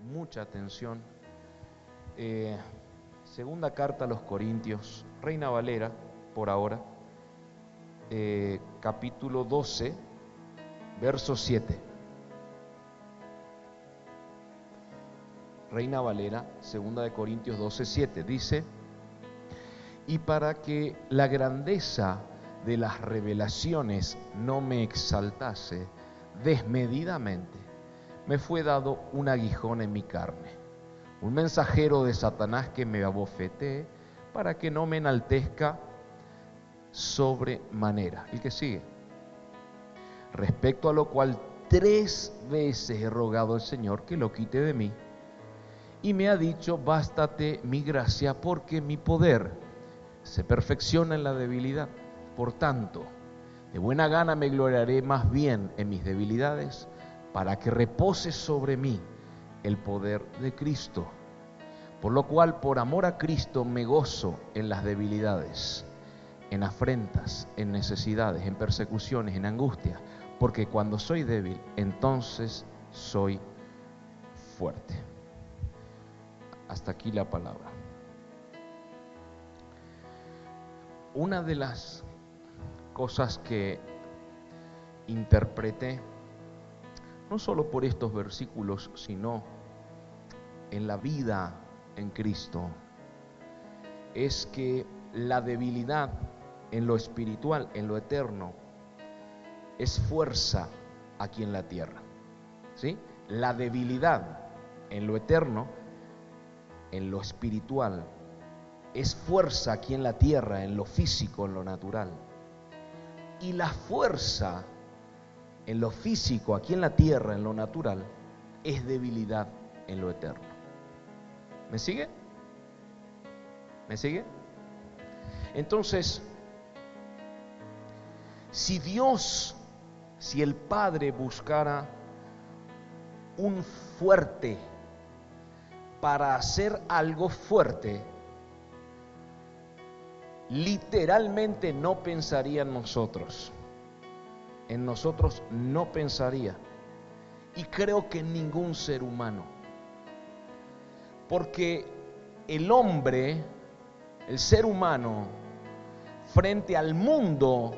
mucha 0.00 0.42
atención. 0.42 1.02
Eh, 2.16 2.56
segunda 3.24 3.72
carta 3.72 4.04
a 4.04 4.08
los 4.08 4.20
Corintios, 4.20 5.04
Reina 5.20 5.50
Valera, 5.50 5.90
por 6.34 6.48
ahora, 6.48 6.80
eh, 8.10 8.60
capítulo 8.80 9.44
12, 9.44 9.94
verso 11.00 11.34
7. 11.34 11.80
Reina 15.72 16.00
Valera, 16.00 16.44
segunda 16.60 17.02
de 17.02 17.12
Corintios 17.12 17.58
12, 17.58 17.84
7, 17.84 18.22
dice, 18.24 18.64
y 20.06 20.18
para 20.18 20.54
que 20.54 20.96
la 21.08 21.26
grandeza 21.26 22.20
de 22.66 22.76
las 22.76 23.00
revelaciones 23.00 24.18
no 24.36 24.60
me 24.60 24.82
exaltase 24.82 25.88
desmedidamente, 26.44 27.71
me 28.26 28.38
fue 28.38 28.62
dado 28.62 29.00
un 29.12 29.28
aguijón 29.28 29.82
en 29.82 29.92
mi 29.92 30.02
carne, 30.02 30.56
un 31.20 31.34
mensajero 31.34 32.04
de 32.04 32.14
Satanás 32.14 32.68
que 32.70 32.86
me 32.86 33.02
abofetee 33.04 33.86
para 34.32 34.58
que 34.58 34.70
no 34.70 34.86
me 34.86 34.98
enaltezca 34.98 35.78
sobremanera. 36.90 38.26
El 38.32 38.40
que 38.40 38.50
sigue. 38.50 38.82
Respecto 40.32 40.88
a 40.88 40.92
lo 40.92 41.06
cual 41.06 41.38
tres 41.68 42.32
veces 42.50 43.00
he 43.00 43.10
rogado 43.10 43.54
al 43.54 43.60
Señor 43.60 44.04
que 44.04 44.16
lo 44.16 44.32
quite 44.32 44.60
de 44.60 44.74
mí. 44.74 44.92
Y 46.02 46.14
me 46.14 46.28
ha 46.28 46.36
dicho, 46.36 46.78
bástate 46.78 47.60
mi 47.62 47.82
gracia 47.82 48.40
porque 48.40 48.80
mi 48.80 48.96
poder 48.96 49.52
se 50.22 50.44
perfecciona 50.44 51.14
en 51.14 51.24
la 51.24 51.32
debilidad. 51.32 51.88
Por 52.36 52.52
tanto, 52.52 53.04
de 53.72 53.78
buena 53.78 54.08
gana 54.08 54.34
me 54.34 54.48
gloriaré 54.48 55.02
más 55.02 55.30
bien 55.30 55.70
en 55.76 55.88
mis 55.88 56.04
debilidades 56.04 56.88
para 57.32 57.58
que 57.58 57.70
repose 57.70 58.32
sobre 58.32 58.76
mí 58.76 59.00
el 59.62 59.78
poder 59.78 60.24
de 60.40 60.54
Cristo. 60.54 61.06
Por 62.00 62.12
lo 62.12 62.26
cual, 62.26 62.60
por 62.60 62.78
amor 62.78 63.06
a 63.06 63.16
Cristo, 63.16 63.64
me 63.64 63.84
gozo 63.84 64.38
en 64.54 64.68
las 64.68 64.82
debilidades, 64.82 65.84
en 66.50 66.64
afrentas, 66.64 67.48
en 67.56 67.70
necesidades, 67.70 68.44
en 68.46 68.56
persecuciones, 68.56 69.36
en 69.36 69.46
angustia, 69.46 70.00
porque 70.38 70.66
cuando 70.66 70.98
soy 70.98 71.22
débil, 71.22 71.60
entonces 71.76 72.66
soy 72.90 73.38
fuerte. 74.58 74.94
Hasta 76.68 76.90
aquí 76.90 77.12
la 77.12 77.28
palabra. 77.30 77.70
Una 81.14 81.42
de 81.42 81.54
las 81.54 82.02
cosas 82.94 83.38
que 83.38 83.78
interpreté 85.06 86.00
no 87.32 87.38
solo 87.38 87.70
por 87.70 87.86
estos 87.86 88.12
versículos, 88.12 88.90
sino 88.94 89.42
en 90.70 90.86
la 90.86 90.98
vida 90.98 91.54
en 91.96 92.10
Cristo, 92.10 92.68
es 94.12 94.44
que 94.52 94.84
la 95.14 95.40
debilidad 95.40 96.10
en 96.72 96.86
lo 96.86 96.94
espiritual, 96.94 97.70
en 97.72 97.88
lo 97.88 97.96
eterno, 97.96 98.52
es 99.78 99.98
fuerza 99.98 100.68
aquí 101.18 101.42
en 101.42 101.52
la 101.52 101.66
tierra. 101.66 102.02
¿Sí? 102.74 102.98
La 103.28 103.54
debilidad 103.54 104.40
en 104.90 105.06
lo 105.06 105.16
eterno, 105.16 105.68
en 106.90 107.10
lo 107.10 107.22
espiritual, 107.22 108.04
es 108.92 109.16
fuerza 109.16 109.72
aquí 109.72 109.94
en 109.94 110.02
la 110.02 110.18
tierra, 110.18 110.64
en 110.64 110.76
lo 110.76 110.84
físico, 110.84 111.46
en 111.46 111.54
lo 111.54 111.64
natural. 111.64 112.10
Y 113.40 113.54
la 113.54 113.68
fuerza 113.68 114.66
en 115.66 115.80
lo 115.80 115.90
físico, 115.90 116.54
aquí 116.54 116.74
en 116.74 116.80
la 116.80 116.96
tierra, 116.96 117.34
en 117.34 117.44
lo 117.44 117.52
natural, 117.52 118.04
es 118.64 118.84
debilidad 118.86 119.48
en 119.86 120.00
lo 120.00 120.10
eterno. 120.10 120.44
¿Me 121.70 121.78
sigue? 121.78 122.08
¿Me 123.88 123.96
sigue? 123.96 124.24
Entonces, 125.54 126.22
si 128.50 128.78
Dios, 128.78 129.56
si 130.18 130.42
el 130.42 130.54
Padre 130.54 131.10
buscara 131.12 131.88
un 133.38 133.62
fuerte 133.98 134.58
para 136.00 136.34
hacer 136.34 136.82
algo 136.88 137.28
fuerte, 137.28 138.02
literalmente 140.50 141.72
no 141.72 142.02
pensaría 142.02 142.62
en 142.62 142.74
nosotros 142.74 143.52
en 144.72 144.86
nosotros 144.86 145.42
no 145.50 145.92
pensaría. 145.92 146.56
Y 147.54 147.64
creo 147.64 148.08
que 148.08 148.22
ningún 148.22 148.74
ser 148.74 149.02
humano. 149.02 149.44
Porque 151.28 151.84
el 152.48 152.70
hombre, 152.70 153.44
el 154.28 154.38
ser 154.38 154.64
humano, 154.64 155.26
frente 156.32 156.76
al 156.76 156.94
mundo 156.94 157.72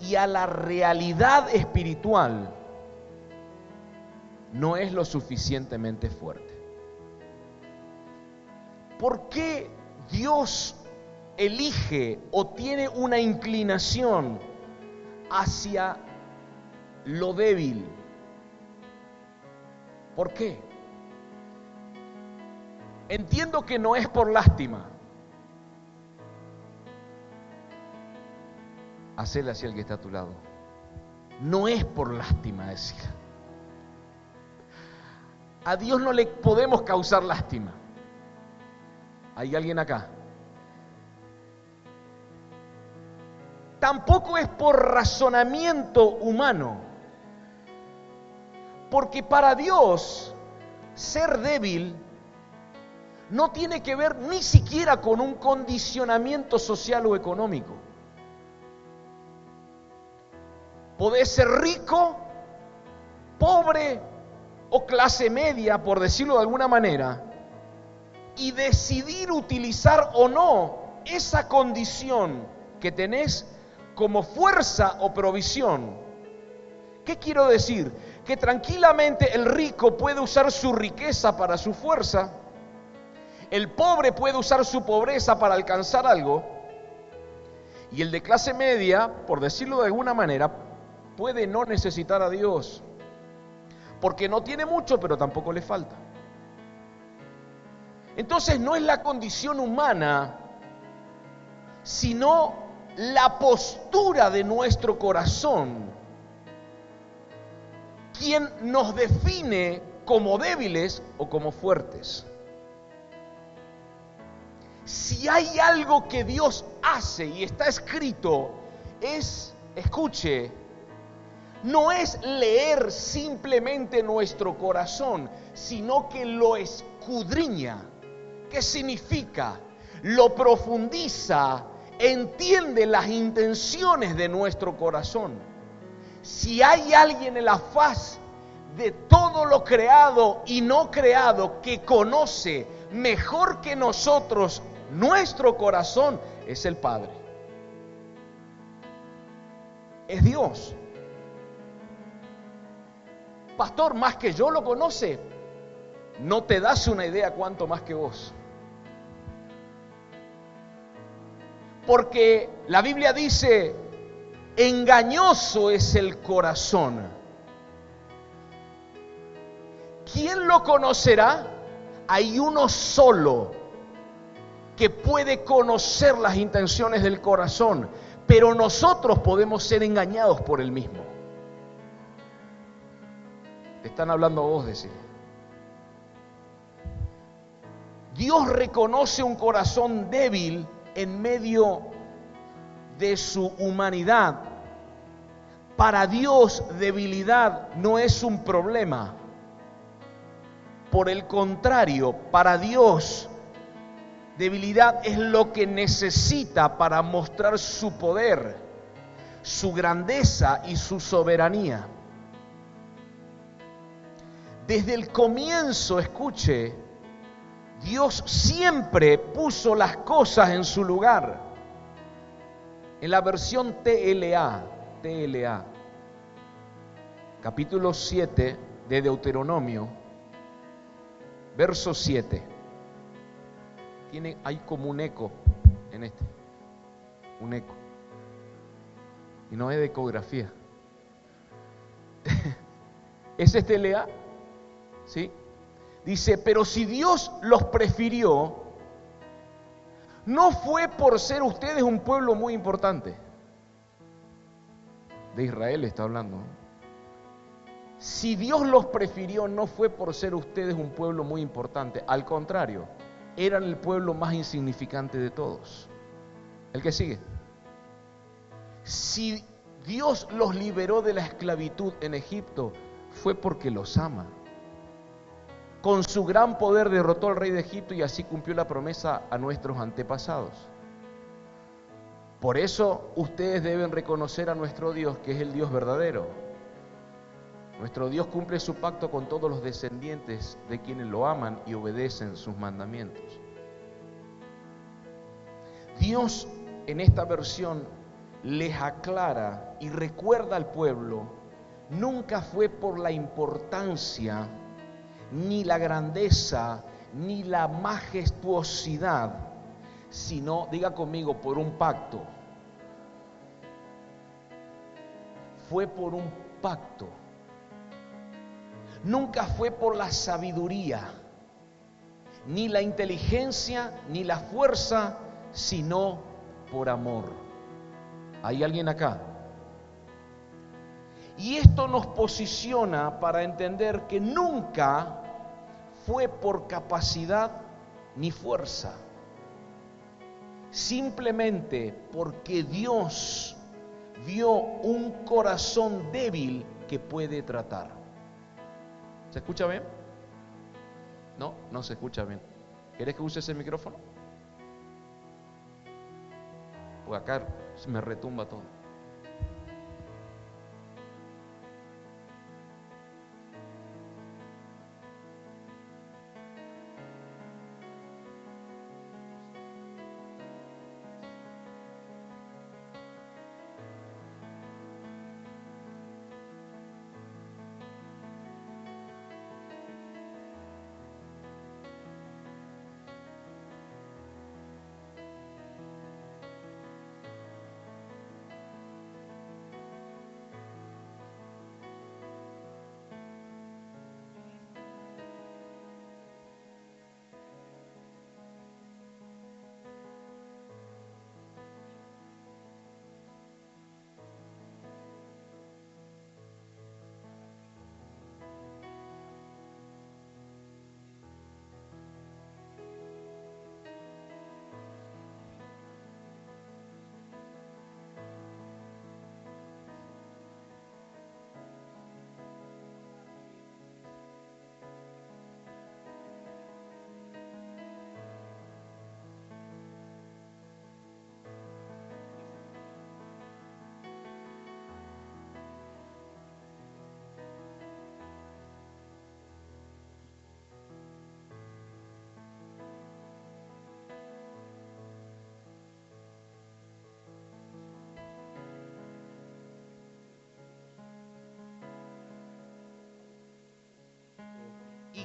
y 0.00 0.16
a 0.16 0.26
la 0.26 0.46
realidad 0.46 1.48
espiritual, 1.54 2.52
no 4.52 4.76
es 4.76 4.92
lo 4.92 5.04
suficientemente 5.04 6.10
fuerte. 6.10 6.58
¿Por 8.98 9.28
qué 9.28 9.70
Dios 10.10 10.74
elige 11.36 12.18
o 12.32 12.48
tiene 12.48 12.88
una 12.88 13.20
inclinación 13.20 14.40
hacia 15.30 15.96
lo 17.04 17.32
débil. 17.32 17.86
¿Por 20.16 20.32
qué? 20.32 20.60
Entiendo 23.08 23.64
que 23.64 23.78
no 23.78 23.96
es 23.96 24.08
por 24.08 24.30
lástima. 24.30 24.84
Hacele 29.16 29.50
hacia 29.50 29.68
el 29.68 29.74
que 29.74 29.80
está 29.80 29.94
a 29.94 30.00
tu 30.00 30.10
lado. 30.10 30.32
No 31.40 31.68
es 31.68 31.84
por 31.84 32.12
lástima, 32.12 32.66
decir. 32.66 32.98
A 35.64 35.76
Dios 35.76 36.00
no 36.00 36.12
le 36.12 36.26
podemos 36.26 36.82
causar 36.82 37.22
lástima. 37.22 37.72
¿Hay 39.36 39.54
alguien 39.54 39.78
acá? 39.78 40.08
Tampoco 43.88 44.36
es 44.36 44.46
por 44.48 44.92
razonamiento 44.92 46.10
humano. 46.16 46.76
Porque 48.90 49.22
para 49.22 49.54
Dios 49.54 50.34
ser 50.94 51.38
débil 51.38 51.96
no 53.30 53.50
tiene 53.50 53.82
que 53.82 53.96
ver 53.96 54.16
ni 54.16 54.42
siquiera 54.42 55.00
con 55.00 55.22
un 55.22 55.36
condicionamiento 55.36 56.58
social 56.58 57.06
o 57.06 57.16
económico. 57.16 57.76
Podés 60.98 61.30
ser 61.30 61.48
rico, 61.48 62.14
pobre 63.38 64.02
o 64.68 64.84
clase 64.84 65.30
media, 65.30 65.82
por 65.82 65.98
decirlo 65.98 66.34
de 66.34 66.40
alguna 66.40 66.68
manera, 66.68 67.24
y 68.36 68.50
decidir 68.50 69.32
utilizar 69.32 70.10
o 70.12 70.28
no 70.28 70.76
esa 71.06 71.48
condición 71.48 72.46
que 72.80 72.92
tenés 72.92 73.46
como 73.98 74.22
fuerza 74.22 74.94
o 75.00 75.12
provisión. 75.12 75.90
¿Qué 77.04 77.16
quiero 77.16 77.48
decir? 77.48 77.92
Que 78.24 78.36
tranquilamente 78.36 79.34
el 79.34 79.44
rico 79.44 79.96
puede 79.96 80.20
usar 80.20 80.52
su 80.52 80.72
riqueza 80.72 81.36
para 81.36 81.58
su 81.58 81.74
fuerza, 81.74 82.30
el 83.50 83.72
pobre 83.72 84.12
puede 84.12 84.36
usar 84.36 84.64
su 84.64 84.84
pobreza 84.84 85.36
para 85.36 85.56
alcanzar 85.56 86.06
algo, 86.06 86.44
y 87.90 88.00
el 88.00 88.12
de 88.12 88.22
clase 88.22 88.54
media, 88.54 89.10
por 89.26 89.40
decirlo 89.40 89.80
de 89.80 89.86
alguna 89.86 90.14
manera, 90.14 90.48
puede 91.16 91.48
no 91.48 91.64
necesitar 91.64 92.22
a 92.22 92.30
Dios, 92.30 92.84
porque 94.00 94.28
no 94.28 94.44
tiene 94.44 94.64
mucho, 94.64 95.00
pero 95.00 95.16
tampoco 95.16 95.52
le 95.52 95.60
falta. 95.60 95.96
Entonces 98.16 98.60
no 98.60 98.76
es 98.76 98.82
la 98.82 99.02
condición 99.02 99.58
humana, 99.58 100.38
sino 101.82 102.67
la 102.98 103.38
postura 103.38 104.28
de 104.28 104.42
nuestro 104.42 104.98
corazón 104.98 105.88
quien 108.18 108.50
nos 108.60 108.92
define 108.96 109.80
como 110.04 110.36
débiles 110.36 111.00
o 111.16 111.30
como 111.30 111.52
fuertes. 111.52 112.26
Si 114.84 115.28
hay 115.28 115.60
algo 115.60 116.08
que 116.08 116.24
Dios 116.24 116.64
hace 116.82 117.26
y 117.26 117.44
está 117.44 117.68
escrito, 117.68 118.50
es, 119.00 119.54
escuche, 119.76 120.50
no 121.62 121.92
es 121.92 122.20
leer 122.24 122.90
simplemente 122.90 124.02
nuestro 124.02 124.58
corazón, 124.58 125.30
sino 125.54 126.08
que 126.08 126.24
lo 126.24 126.56
escudriña. 126.56 127.80
¿Qué 128.50 128.60
significa? 128.60 129.60
Lo 130.02 130.34
profundiza 130.34 131.64
entiende 131.98 132.86
las 132.86 133.08
intenciones 133.08 134.16
de 134.16 134.28
nuestro 134.28 134.76
corazón. 134.76 135.32
Si 136.22 136.62
hay 136.62 136.94
alguien 136.94 137.36
en 137.36 137.44
la 137.44 137.58
faz 137.58 138.18
de 138.76 138.92
todo 138.92 139.44
lo 139.44 139.64
creado 139.64 140.42
y 140.46 140.60
no 140.60 140.90
creado, 140.90 141.60
que 141.60 141.80
conoce 141.80 142.66
mejor 142.92 143.60
que 143.60 143.74
nosotros 143.74 144.62
nuestro 144.90 145.56
corazón, 145.56 146.20
es 146.46 146.64
el 146.64 146.76
Padre. 146.76 147.10
Es 150.06 150.24
Dios. 150.24 150.74
Pastor, 153.56 153.94
más 153.94 154.16
que 154.16 154.32
yo 154.32 154.50
lo 154.50 154.64
conoce, 154.64 155.18
no 156.20 156.44
te 156.44 156.60
das 156.60 156.86
una 156.86 157.04
idea 157.04 157.32
cuánto 157.32 157.66
más 157.66 157.82
que 157.82 157.94
vos. 157.94 158.32
Porque 161.88 162.50
la 162.66 162.82
Biblia 162.82 163.14
dice, 163.14 163.74
engañoso 164.58 165.70
es 165.70 165.94
el 165.94 166.18
corazón. 166.18 167.08
¿Quién 170.12 170.46
lo 170.46 170.62
conocerá? 170.62 171.46
Hay 172.06 172.38
uno 172.38 172.68
solo 172.68 173.52
que 174.76 174.90
puede 174.90 175.44
conocer 175.44 176.18
las 176.18 176.36
intenciones 176.36 177.02
del 177.02 177.22
corazón, 177.22 177.88
pero 178.26 178.52
nosotros 178.52 179.20
podemos 179.20 179.62
ser 179.62 179.82
engañados 179.82 180.42
por 180.42 180.60
el 180.60 180.70
mismo. 180.70 181.02
Te 183.80 183.88
están 183.88 184.10
hablando 184.10 184.42
vos, 184.42 184.66
decir. 184.66 184.92
Dios 188.14 188.46
reconoce 188.46 189.22
un 189.22 189.36
corazón 189.36 190.10
débil 190.10 190.66
en 190.98 191.22
medio 191.22 191.82
de 192.98 193.16
su 193.16 193.46
humanidad. 193.46 194.34
Para 195.76 196.08
Dios 196.08 196.64
debilidad 196.76 197.72
no 197.76 198.00
es 198.00 198.24
un 198.24 198.42
problema. 198.42 199.14
Por 200.90 201.08
el 201.08 201.24
contrario, 201.28 202.12
para 202.32 202.58
Dios 202.58 203.28
debilidad 204.36 205.00
es 205.04 205.18
lo 205.18 205.52
que 205.52 205.68
necesita 205.68 206.76
para 206.76 207.00
mostrar 207.02 207.60
su 207.60 207.92
poder, 207.92 208.56
su 209.42 209.72
grandeza 209.72 210.62
y 210.66 210.74
su 210.74 210.98
soberanía. 210.98 211.86
Desde 214.66 214.94
el 214.94 215.10
comienzo, 215.10 216.00
escuche, 216.00 216.87
Dios 217.82 218.22
siempre 218.26 219.18
puso 219.18 219.74
las 219.74 219.98
cosas 219.98 220.50
en 220.50 220.64
su 220.64 220.84
lugar. 220.84 221.40
En 223.00 223.10
la 223.10 223.20
versión 223.20 223.76
TLA, 223.84 224.64
TLA, 225.02 225.64
capítulo 227.40 227.94
7 227.94 228.56
de 228.88 229.02
Deuteronomio, 229.02 229.88
verso 231.56 231.94
7. 231.94 232.42
Tiene, 234.10 234.36
hay 234.42 234.56
como 234.58 234.90
un 234.90 234.98
eco 235.00 235.30
en 235.92 236.04
este, 236.04 236.24
un 237.40 237.52
eco. 237.52 237.74
Y 239.52 239.56
no 239.56 239.70
es 239.70 239.78
de 239.78 239.84
ecografía. 239.84 240.52
¿Es 243.38 243.54
este 243.54 243.78
TLA? 243.78 244.06
¿Sí? 245.06 245.30
Dice, 246.08 246.38
pero 246.38 246.64
si 246.64 246.86
Dios 246.86 247.30
los 247.42 247.64
prefirió, 247.64 248.62
no 250.24 250.52
fue 250.52 250.88
por 250.88 251.20
ser 251.20 251.42
ustedes 251.42 251.82
un 251.82 252.00
pueblo 252.00 252.34
muy 252.34 252.54
importante. 252.54 253.14
De 255.36 255.44
Israel 255.44 255.84
está 255.84 256.04
hablando. 256.04 256.38
Si 257.98 258.36
Dios 258.36 258.66
los 258.66 258.86
prefirió, 258.86 259.48
no 259.48 259.66
fue 259.66 259.90
por 259.90 260.14
ser 260.14 260.34
ustedes 260.34 260.74
un 260.74 260.92
pueblo 260.92 261.24
muy 261.24 261.42
importante. 261.42 262.02
Al 262.06 262.24
contrario, 262.24 262.88
eran 263.36 263.64
el 263.64 263.76
pueblo 263.76 264.14
más 264.14 264.32
insignificante 264.32 265.18
de 265.18 265.28
todos. 265.28 265.90
El 266.72 266.80
que 266.80 266.90
sigue. 266.90 267.18
Si 268.82 269.44
Dios 269.84 270.26
los 270.32 270.54
liberó 270.54 271.02
de 271.02 271.12
la 271.12 271.26
esclavitud 271.26 271.92
en 272.00 272.14
Egipto, 272.14 272.72
fue 273.10 273.34
porque 273.34 273.70
los 273.70 273.98
ama 273.98 274.26
con 275.82 276.02
su 276.02 276.24
gran 276.24 276.58
poder 276.58 276.90
derrotó 276.90 277.28
al 277.28 277.36
rey 277.36 277.50
de 277.50 277.60
Egipto 277.60 277.94
y 277.94 278.02
así 278.02 278.24
cumplió 278.24 278.54
la 278.56 278.66
promesa 278.66 279.22
a 279.30 279.38
nuestros 279.38 279.78
antepasados. 279.78 280.68
Por 282.40 282.56
eso 282.56 283.10
ustedes 283.16 283.62
deben 283.62 283.90
reconocer 283.90 284.50
a 284.50 284.54
nuestro 284.54 284.92
Dios, 284.92 285.18
que 285.18 285.32
es 285.32 285.40
el 285.40 285.52
Dios 285.52 285.72
verdadero. 285.72 286.26
Nuestro 287.78 288.08
Dios 288.08 288.26
cumple 288.26 288.58
su 288.58 288.74
pacto 288.74 289.10
con 289.10 289.28
todos 289.28 289.48
los 289.48 289.62
descendientes 289.62 290.58
de 290.68 290.80
quienes 290.80 291.06
lo 291.06 291.26
aman 291.26 291.60
y 291.64 291.74
obedecen 291.74 292.36
sus 292.36 292.56
mandamientos. 292.56 293.40
Dios 296.00 296.48
en 296.86 297.00
esta 297.00 297.24
versión 297.24 297.84
les 298.42 298.80
aclara 298.80 299.76
y 299.80 299.88
recuerda 299.90 300.56
al 300.56 300.66
pueblo, 300.66 301.22
nunca 301.90 302.40
fue 302.40 302.68
por 302.68 302.98
la 302.98 303.10
importancia 303.10 304.48
ni 305.32 305.64
la 305.64 305.78
grandeza, 305.78 306.82
ni 307.14 307.42
la 307.42 307.68
majestuosidad, 307.68 309.34
sino, 310.10 310.68
diga 310.70 310.94
conmigo, 310.94 311.34
por 311.34 311.58
un 311.58 311.72
pacto. 311.72 312.20
Fue 315.68 315.86
por 315.86 316.14
un 316.14 316.30
pacto. 316.62 317.08
Nunca 319.04 319.44
fue 319.44 319.70
por 319.70 319.96
la 319.96 320.10
sabiduría, 320.10 321.00
ni 322.46 322.68
la 322.68 322.80
inteligencia, 322.80 323.92
ni 324.08 324.24
la 324.24 324.38
fuerza, 324.38 325.18
sino 325.52 326.18
por 326.70 326.88
amor. 326.88 327.32
¿Hay 328.42 328.64
alguien 328.64 328.88
acá? 328.88 329.20
Y 331.36 331.56
esto 331.56 331.86
nos 331.86 332.06
posiciona 332.06 333.20
para 333.20 333.44
entender 333.44 334.06
que 334.08 334.18
nunca 334.18 335.17
fue 336.08 336.26
por 336.26 336.66
capacidad 336.66 337.60
ni 338.16 338.30
fuerza, 338.30 338.96
simplemente 340.70 341.94
porque 342.10 342.62
Dios 342.62 343.54
vio 344.24 344.52
un 344.52 345.24
corazón 345.26 346.10
débil 346.10 346.64
que 346.88 346.98
puede 346.98 347.42
tratar. 347.42 347.90
¿Se 349.28 349.40
escucha 349.40 349.66
bien? 349.66 349.82
No, 351.38 351.52
no 351.70 351.82
se 351.82 351.92
escucha 351.92 352.24
bien. 352.24 352.40
¿Quieres 352.96 353.14
que 353.14 353.22
use 353.22 353.40
ese 353.40 353.52
micrófono? 353.52 353.98
Porque 357.04 357.18
acá 357.18 357.46
se 357.76 357.86
me 357.90 358.00
retumba 358.00 358.48
todo. 358.48 358.77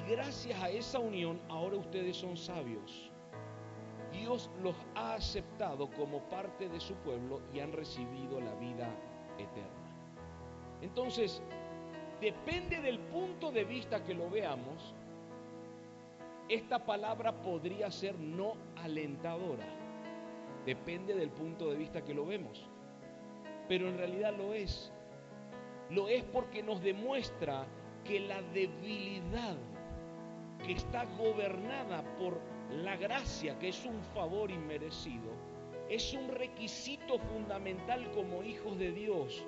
Gracias 0.07 0.61
a 0.61 0.69
esa 0.69 0.99
unión 0.99 1.39
ahora 1.49 1.77
ustedes 1.77 2.17
son 2.17 2.37
sabios. 2.37 3.11
Dios 4.11 4.49
los 4.61 4.75
ha 4.95 5.15
aceptado 5.15 5.89
como 5.91 6.19
parte 6.29 6.69
de 6.69 6.79
su 6.79 6.93
pueblo 6.95 7.41
y 7.53 7.59
han 7.59 7.71
recibido 7.71 8.39
la 8.39 8.53
vida 8.55 8.89
eterna. 9.37 9.83
Entonces, 10.81 11.41
depende 12.21 12.79
del 12.81 12.99
punto 12.99 13.51
de 13.51 13.63
vista 13.63 14.03
que 14.03 14.13
lo 14.13 14.29
veamos, 14.29 14.93
esta 16.49 16.85
palabra 16.85 17.31
podría 17.41 17.89
ser 17.89 18.19
no 18.19 18.55
alentadora. 18.75 19.65
Depende 20.65 21.15
del 21.15 21.29
punto 21.29 21.69
de 21.69 21.77
vista 21.77 22.03
que 22.03 22.13
lo 22.13 22.25
vemos. 22.25 22.65
Pero 23.67 23.87
en 23.87 23.97
realidad 23.97 24.35
lo 24.37 24.53
es. 24.53 24.91
Lo 25.89 26.07
es 26.09 26.23
porque 26.23 26.61
nos 26.61 26.81
demuestra 26.81 27.65
que 28.03 28.19
la 28.19 28.41
debilidad 28.41 29.55
que 30.63 30.73
está 30.73 31.05
gobernada 31.17 32.03
por 32.17 32.39
la 32.69 32.95
gracia, 32.95 33.57
que 33.59 33.69
es 33.69 33.85
un 33.85 34.01
favor 34.13 34.49
inmerecido, 34.49 35.31
es 35.89 36.13
un 36.13 36.29
requisito 36.29 37.19
fundamental 37.19 38.09
como 38.11 38.41
hijos 38.43 38.77
de 38.79 38.91
Dios 38.91 39.45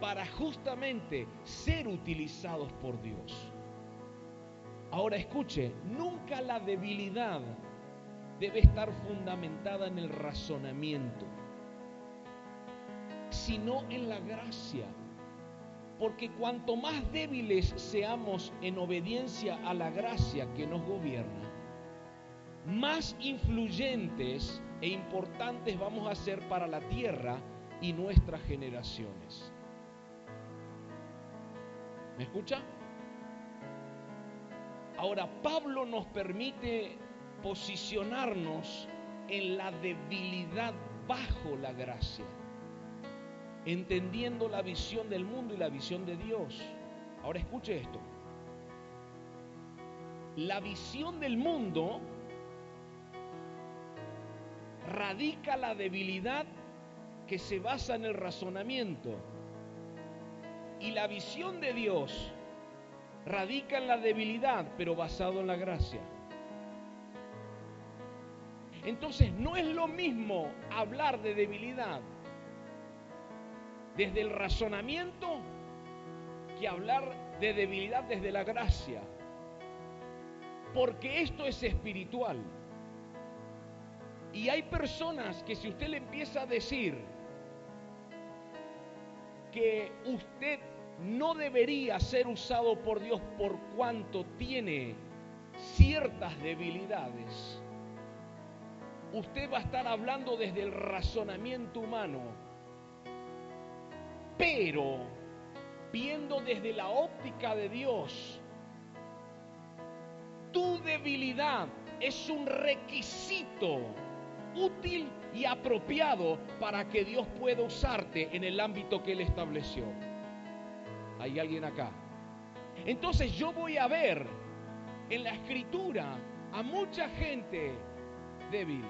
para 0.00 0.26
justamente 0.26 1.26
ser 1.44 1.88
utilizados 1.88 2.72
por 2.74 3.00
Dios. 3.02 3.52
Ahora 4.90 5.16
escuche, 5.16 5.72
nunca 5.84 6.40
la 6.40 6.60
debilidad 6.60 7.40
debe 8.38 8.60
estar 8.60 8.90
fundamentada 9.06 9.88
en 9.88 9.98
el 9.98 10.08
razonamiento, 10.08 11.26
sino 13.30 13.82
en 13.90 14.08
la 14.08 14.20
gracia. 14.20 14.86
Porque 15.98 16.30
cuanto 16.30 16.76
más 16.76 17.10
débiles 17.12 17.72
seamos 17.76 18.52
en 18.60 18.78
obediencia 18.78 19.58
a 19.66 19.72
la 19.72 19.90
gracia 19.90 20.46
que 20.54 20.66
nos 20.66 20.82
gobierna, 20.82 21.50
más 22.66 23.16
influyentes 23.20 24.60
e 24.80 24.88
importantes 24.88 25.78
vamos 25.78 26.10
a 26.10 26.14
ser 26.14 26.40
para 26.48 26.66
la 26.66 26.80
tierra 26.80 27.38
y 27.80 27.92
nuestras 27.92 28.42
generaciones. 28.42 29.52
¿Me 32.18 32.24
escucha? 32.24 32.60
Ahora, 34.98 35.28
Pablo 35.42 35.84
nos 35.84 36.06
permite 36.06 36.96
posicionarnos 37.42 38.88
en 39.28 39.58
la 39.58 39.70
debilidad 39.70 40.72
bajo 41.06 41.56
la 41.60 41.72
gracia, 41.72 42.24
entendiendo 43.66 44.48
la 44.48 44.62
visión 44.62 45.10
del 45.10 45.24
mundo 45.24 45.52
y 45.52 45.56
la 45.56 45.68
visión 45.68 46.06
de 46.06 46.16
Dios. 46.16 46.62
Ahora 47.22 47.40
escuche 47.40 47.78
esto. 47.78 47.98
La 50.36 50.60
visión 50.60 51.18
del 51.18 51.36
mundo 51.36 52.00
radica 54.88 55.56
la 55.56 55.74
debilidad 55.74 56.46
que 57.26 57.38
se 57.38 57.58
basa 57.58 57.96
en 57.96 58.04
el 58.04 58.14
razonamiento. 58.14 59.10
Y 60.78 60.92
la 60.92 61.08
visión 61.08 61.60
de 61.60 61.72
Dios 61.72 62.32
radica 63.24 63.78
en 63.78 63.88
la 63.88 63.96
debilidad, 63.96 64.66
pero 64.76 64.94
basado 64.94 65.40
en 65.40 65.48
la 65.48 65.56
gracia. 65.56 66.00
Entonces 68.84 69.32
no 69.32 69.56
es 69.56 69.66
lo 69.66 69.88
mismo 69.88 70.52
hablar 70.70 71.20
de 71.20 71.34
debilidad 71.34 72.00
desde 73.96 74.20
el 74.20 74.30
razonamiento 74.30 75.40
que 76.58 76.68
hablar 76.68 77.38
de 77.40 77.52
debilidad 77.52 78.04
desde 78.04 78.32
la 78.32 78.44
gracia. 78.44 79.02
Porque 80.74 81.22
esto 81.22 81.46
es 81.46 81.62
espiritual. 81.62 82.38
Y 84.32 84.48
hay 84.48 84.62
personas 84.64 85.42
que 85.44 85.54
si 85.54 85.68
usted 85.68 85.88
le 85.88 85.96
empieza 85.98 86.42
a 86.42 86.46
decir 86.46 86.98
que 89.50 89.90
usted 90.04 90.60
no 91.00 91.34
debería 91.34 91.98
ser 92.00 92.26
usado 92.26 92.78
por 92.82 93.00
Dios 93.00 93.20
por 93.38 93.58
cuanto 93.76 94.24
tiene 94.38 94.94
ciertas 95.74 96.38
debilidades. 96.42 97.60
Usted 99.12 99.50
va 99.50 99.58
a 99.58 99.62
estar 99.62 99.86
hablando 99.86 100.36
desde 100.36 100.62
el 100.62 100.72
razonamiento 100.72 101.80
humano, 101.80 102.20
pero 104.36 104.98
viendo 105.92 106.40
desde 106.40 106.72
la 106.72 106.88
óptica 106.88 107.54
de 107.54 107.68
Dios, 107.68 108.40
tu 110.52 110.78
debilidad 110.82 111.68
es 112.00 112.28
un 112.28 112.46
requisito 112.46 113.80
útil 114.54 115.08
y 115.34 115.44
apropiado 115.44 116.38
para 116.58 116.88
que 116.88 117.04
Dios 117.04 117.26
pueda 117.38 117.62
usarte 117.62 118.34
en 118.34 118.44
el 118.44 118.58
ámbito 118.58 119.02
que 119.02 119.12
Él 119.12 119.20
estableció. 119.20 119.84
¿Hay 121.20 121.38
alguien 121.38 121.64
acá? 121.64 121.90
Entonces 122.84 123.32
yo 123.32 123.52
voy 123.52 123.76
a 123.78 123.86
ver 123.86 124.26
en 125.10 125.24
la 125.24 125.30
escritura 125.30 126.16
a 126.52 126.62
mucha 126.62 127.08
gente 127.10 127.72
débil 128.50 128.84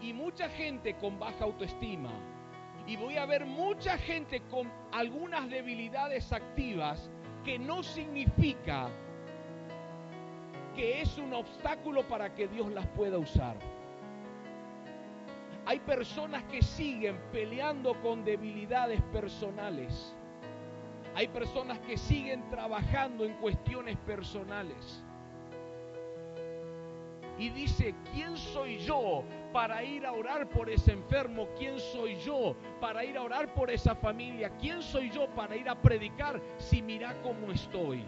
y 0.00 0.12
mucha 0.12 0.48
gente 0.50 0.94
con 0.94 1.18
baja 1.18 1.44
autoestima 1.44 2.10
y 2.86 2.96
voy 2.96 3.16
a 3.16 3.26
ver 3.26 3.46
mucha 3.46 3.96
gente 3.98 4.40
con 4.50 4.70
algunas 4.92 5.48
debilidades 5.48 6.32
activas 6.32 7.10
que 7.44 7.58
no 7.58 7.82
significa 7.82 8.88
que 10.74 11.00
es 11.00 11.16
un 11.18 11.32
obstáculo 11.32 12.06
para 12.08 12.34
que 12.34 12.48
Dios 12.48 12.70
las 12.72 12.86
pueda 12.88 13.18
usar. 13.18 13.56
Hay 15.66 15.80
personas 15.80 16.42
que 16.44 16.62
siguen 16.62 17.18
peleando 17.32 18.00
con 18.02 18.24
debilidades 18.24 19.00
personales 19.12 20.14
hay 21.14 21.28
personas 21.28 21.78
que 21.80 21.96
siguen 21.96 22.48
trabajando 22.50 23.24
en 23.24 23.34
cuestiones 23.34 23.96
personales. 23.98 25.00
Y 27.38 27.50
dice, 27.50 27.94
¿quién 28.12 28.36
soy 28.36 28.78
yo 28.78 29.22
para 29.54 29.84
ir 29.84 30.04
a 30.04 30.12
orar 30.12 30.48
por 30.48 30.68
ese 30.68 30.90
enfermo? 30.90 31.48
¿Quién 31.56 31.78
soy 31.78 32.16
yo 32.16 32.56
para 32.80 33.04
ir 33.04 33.16
a 33.16 33.22
orar 33.22 33.54
por 33.54 33.70
esa 33.70 33.94
familia? 33.94 34.50
¿Quién 34.60 34.82
soy 34.82 35.10
yo 35.10 35.28
para 35.28 35.56
ir 35.56 35.68
a 35.68 35.80
predicar 35.80 36.42
si 36.58 36.82
mira 36.82 37.14
cómo 37.22 37.52
estoy? 37.52 38.04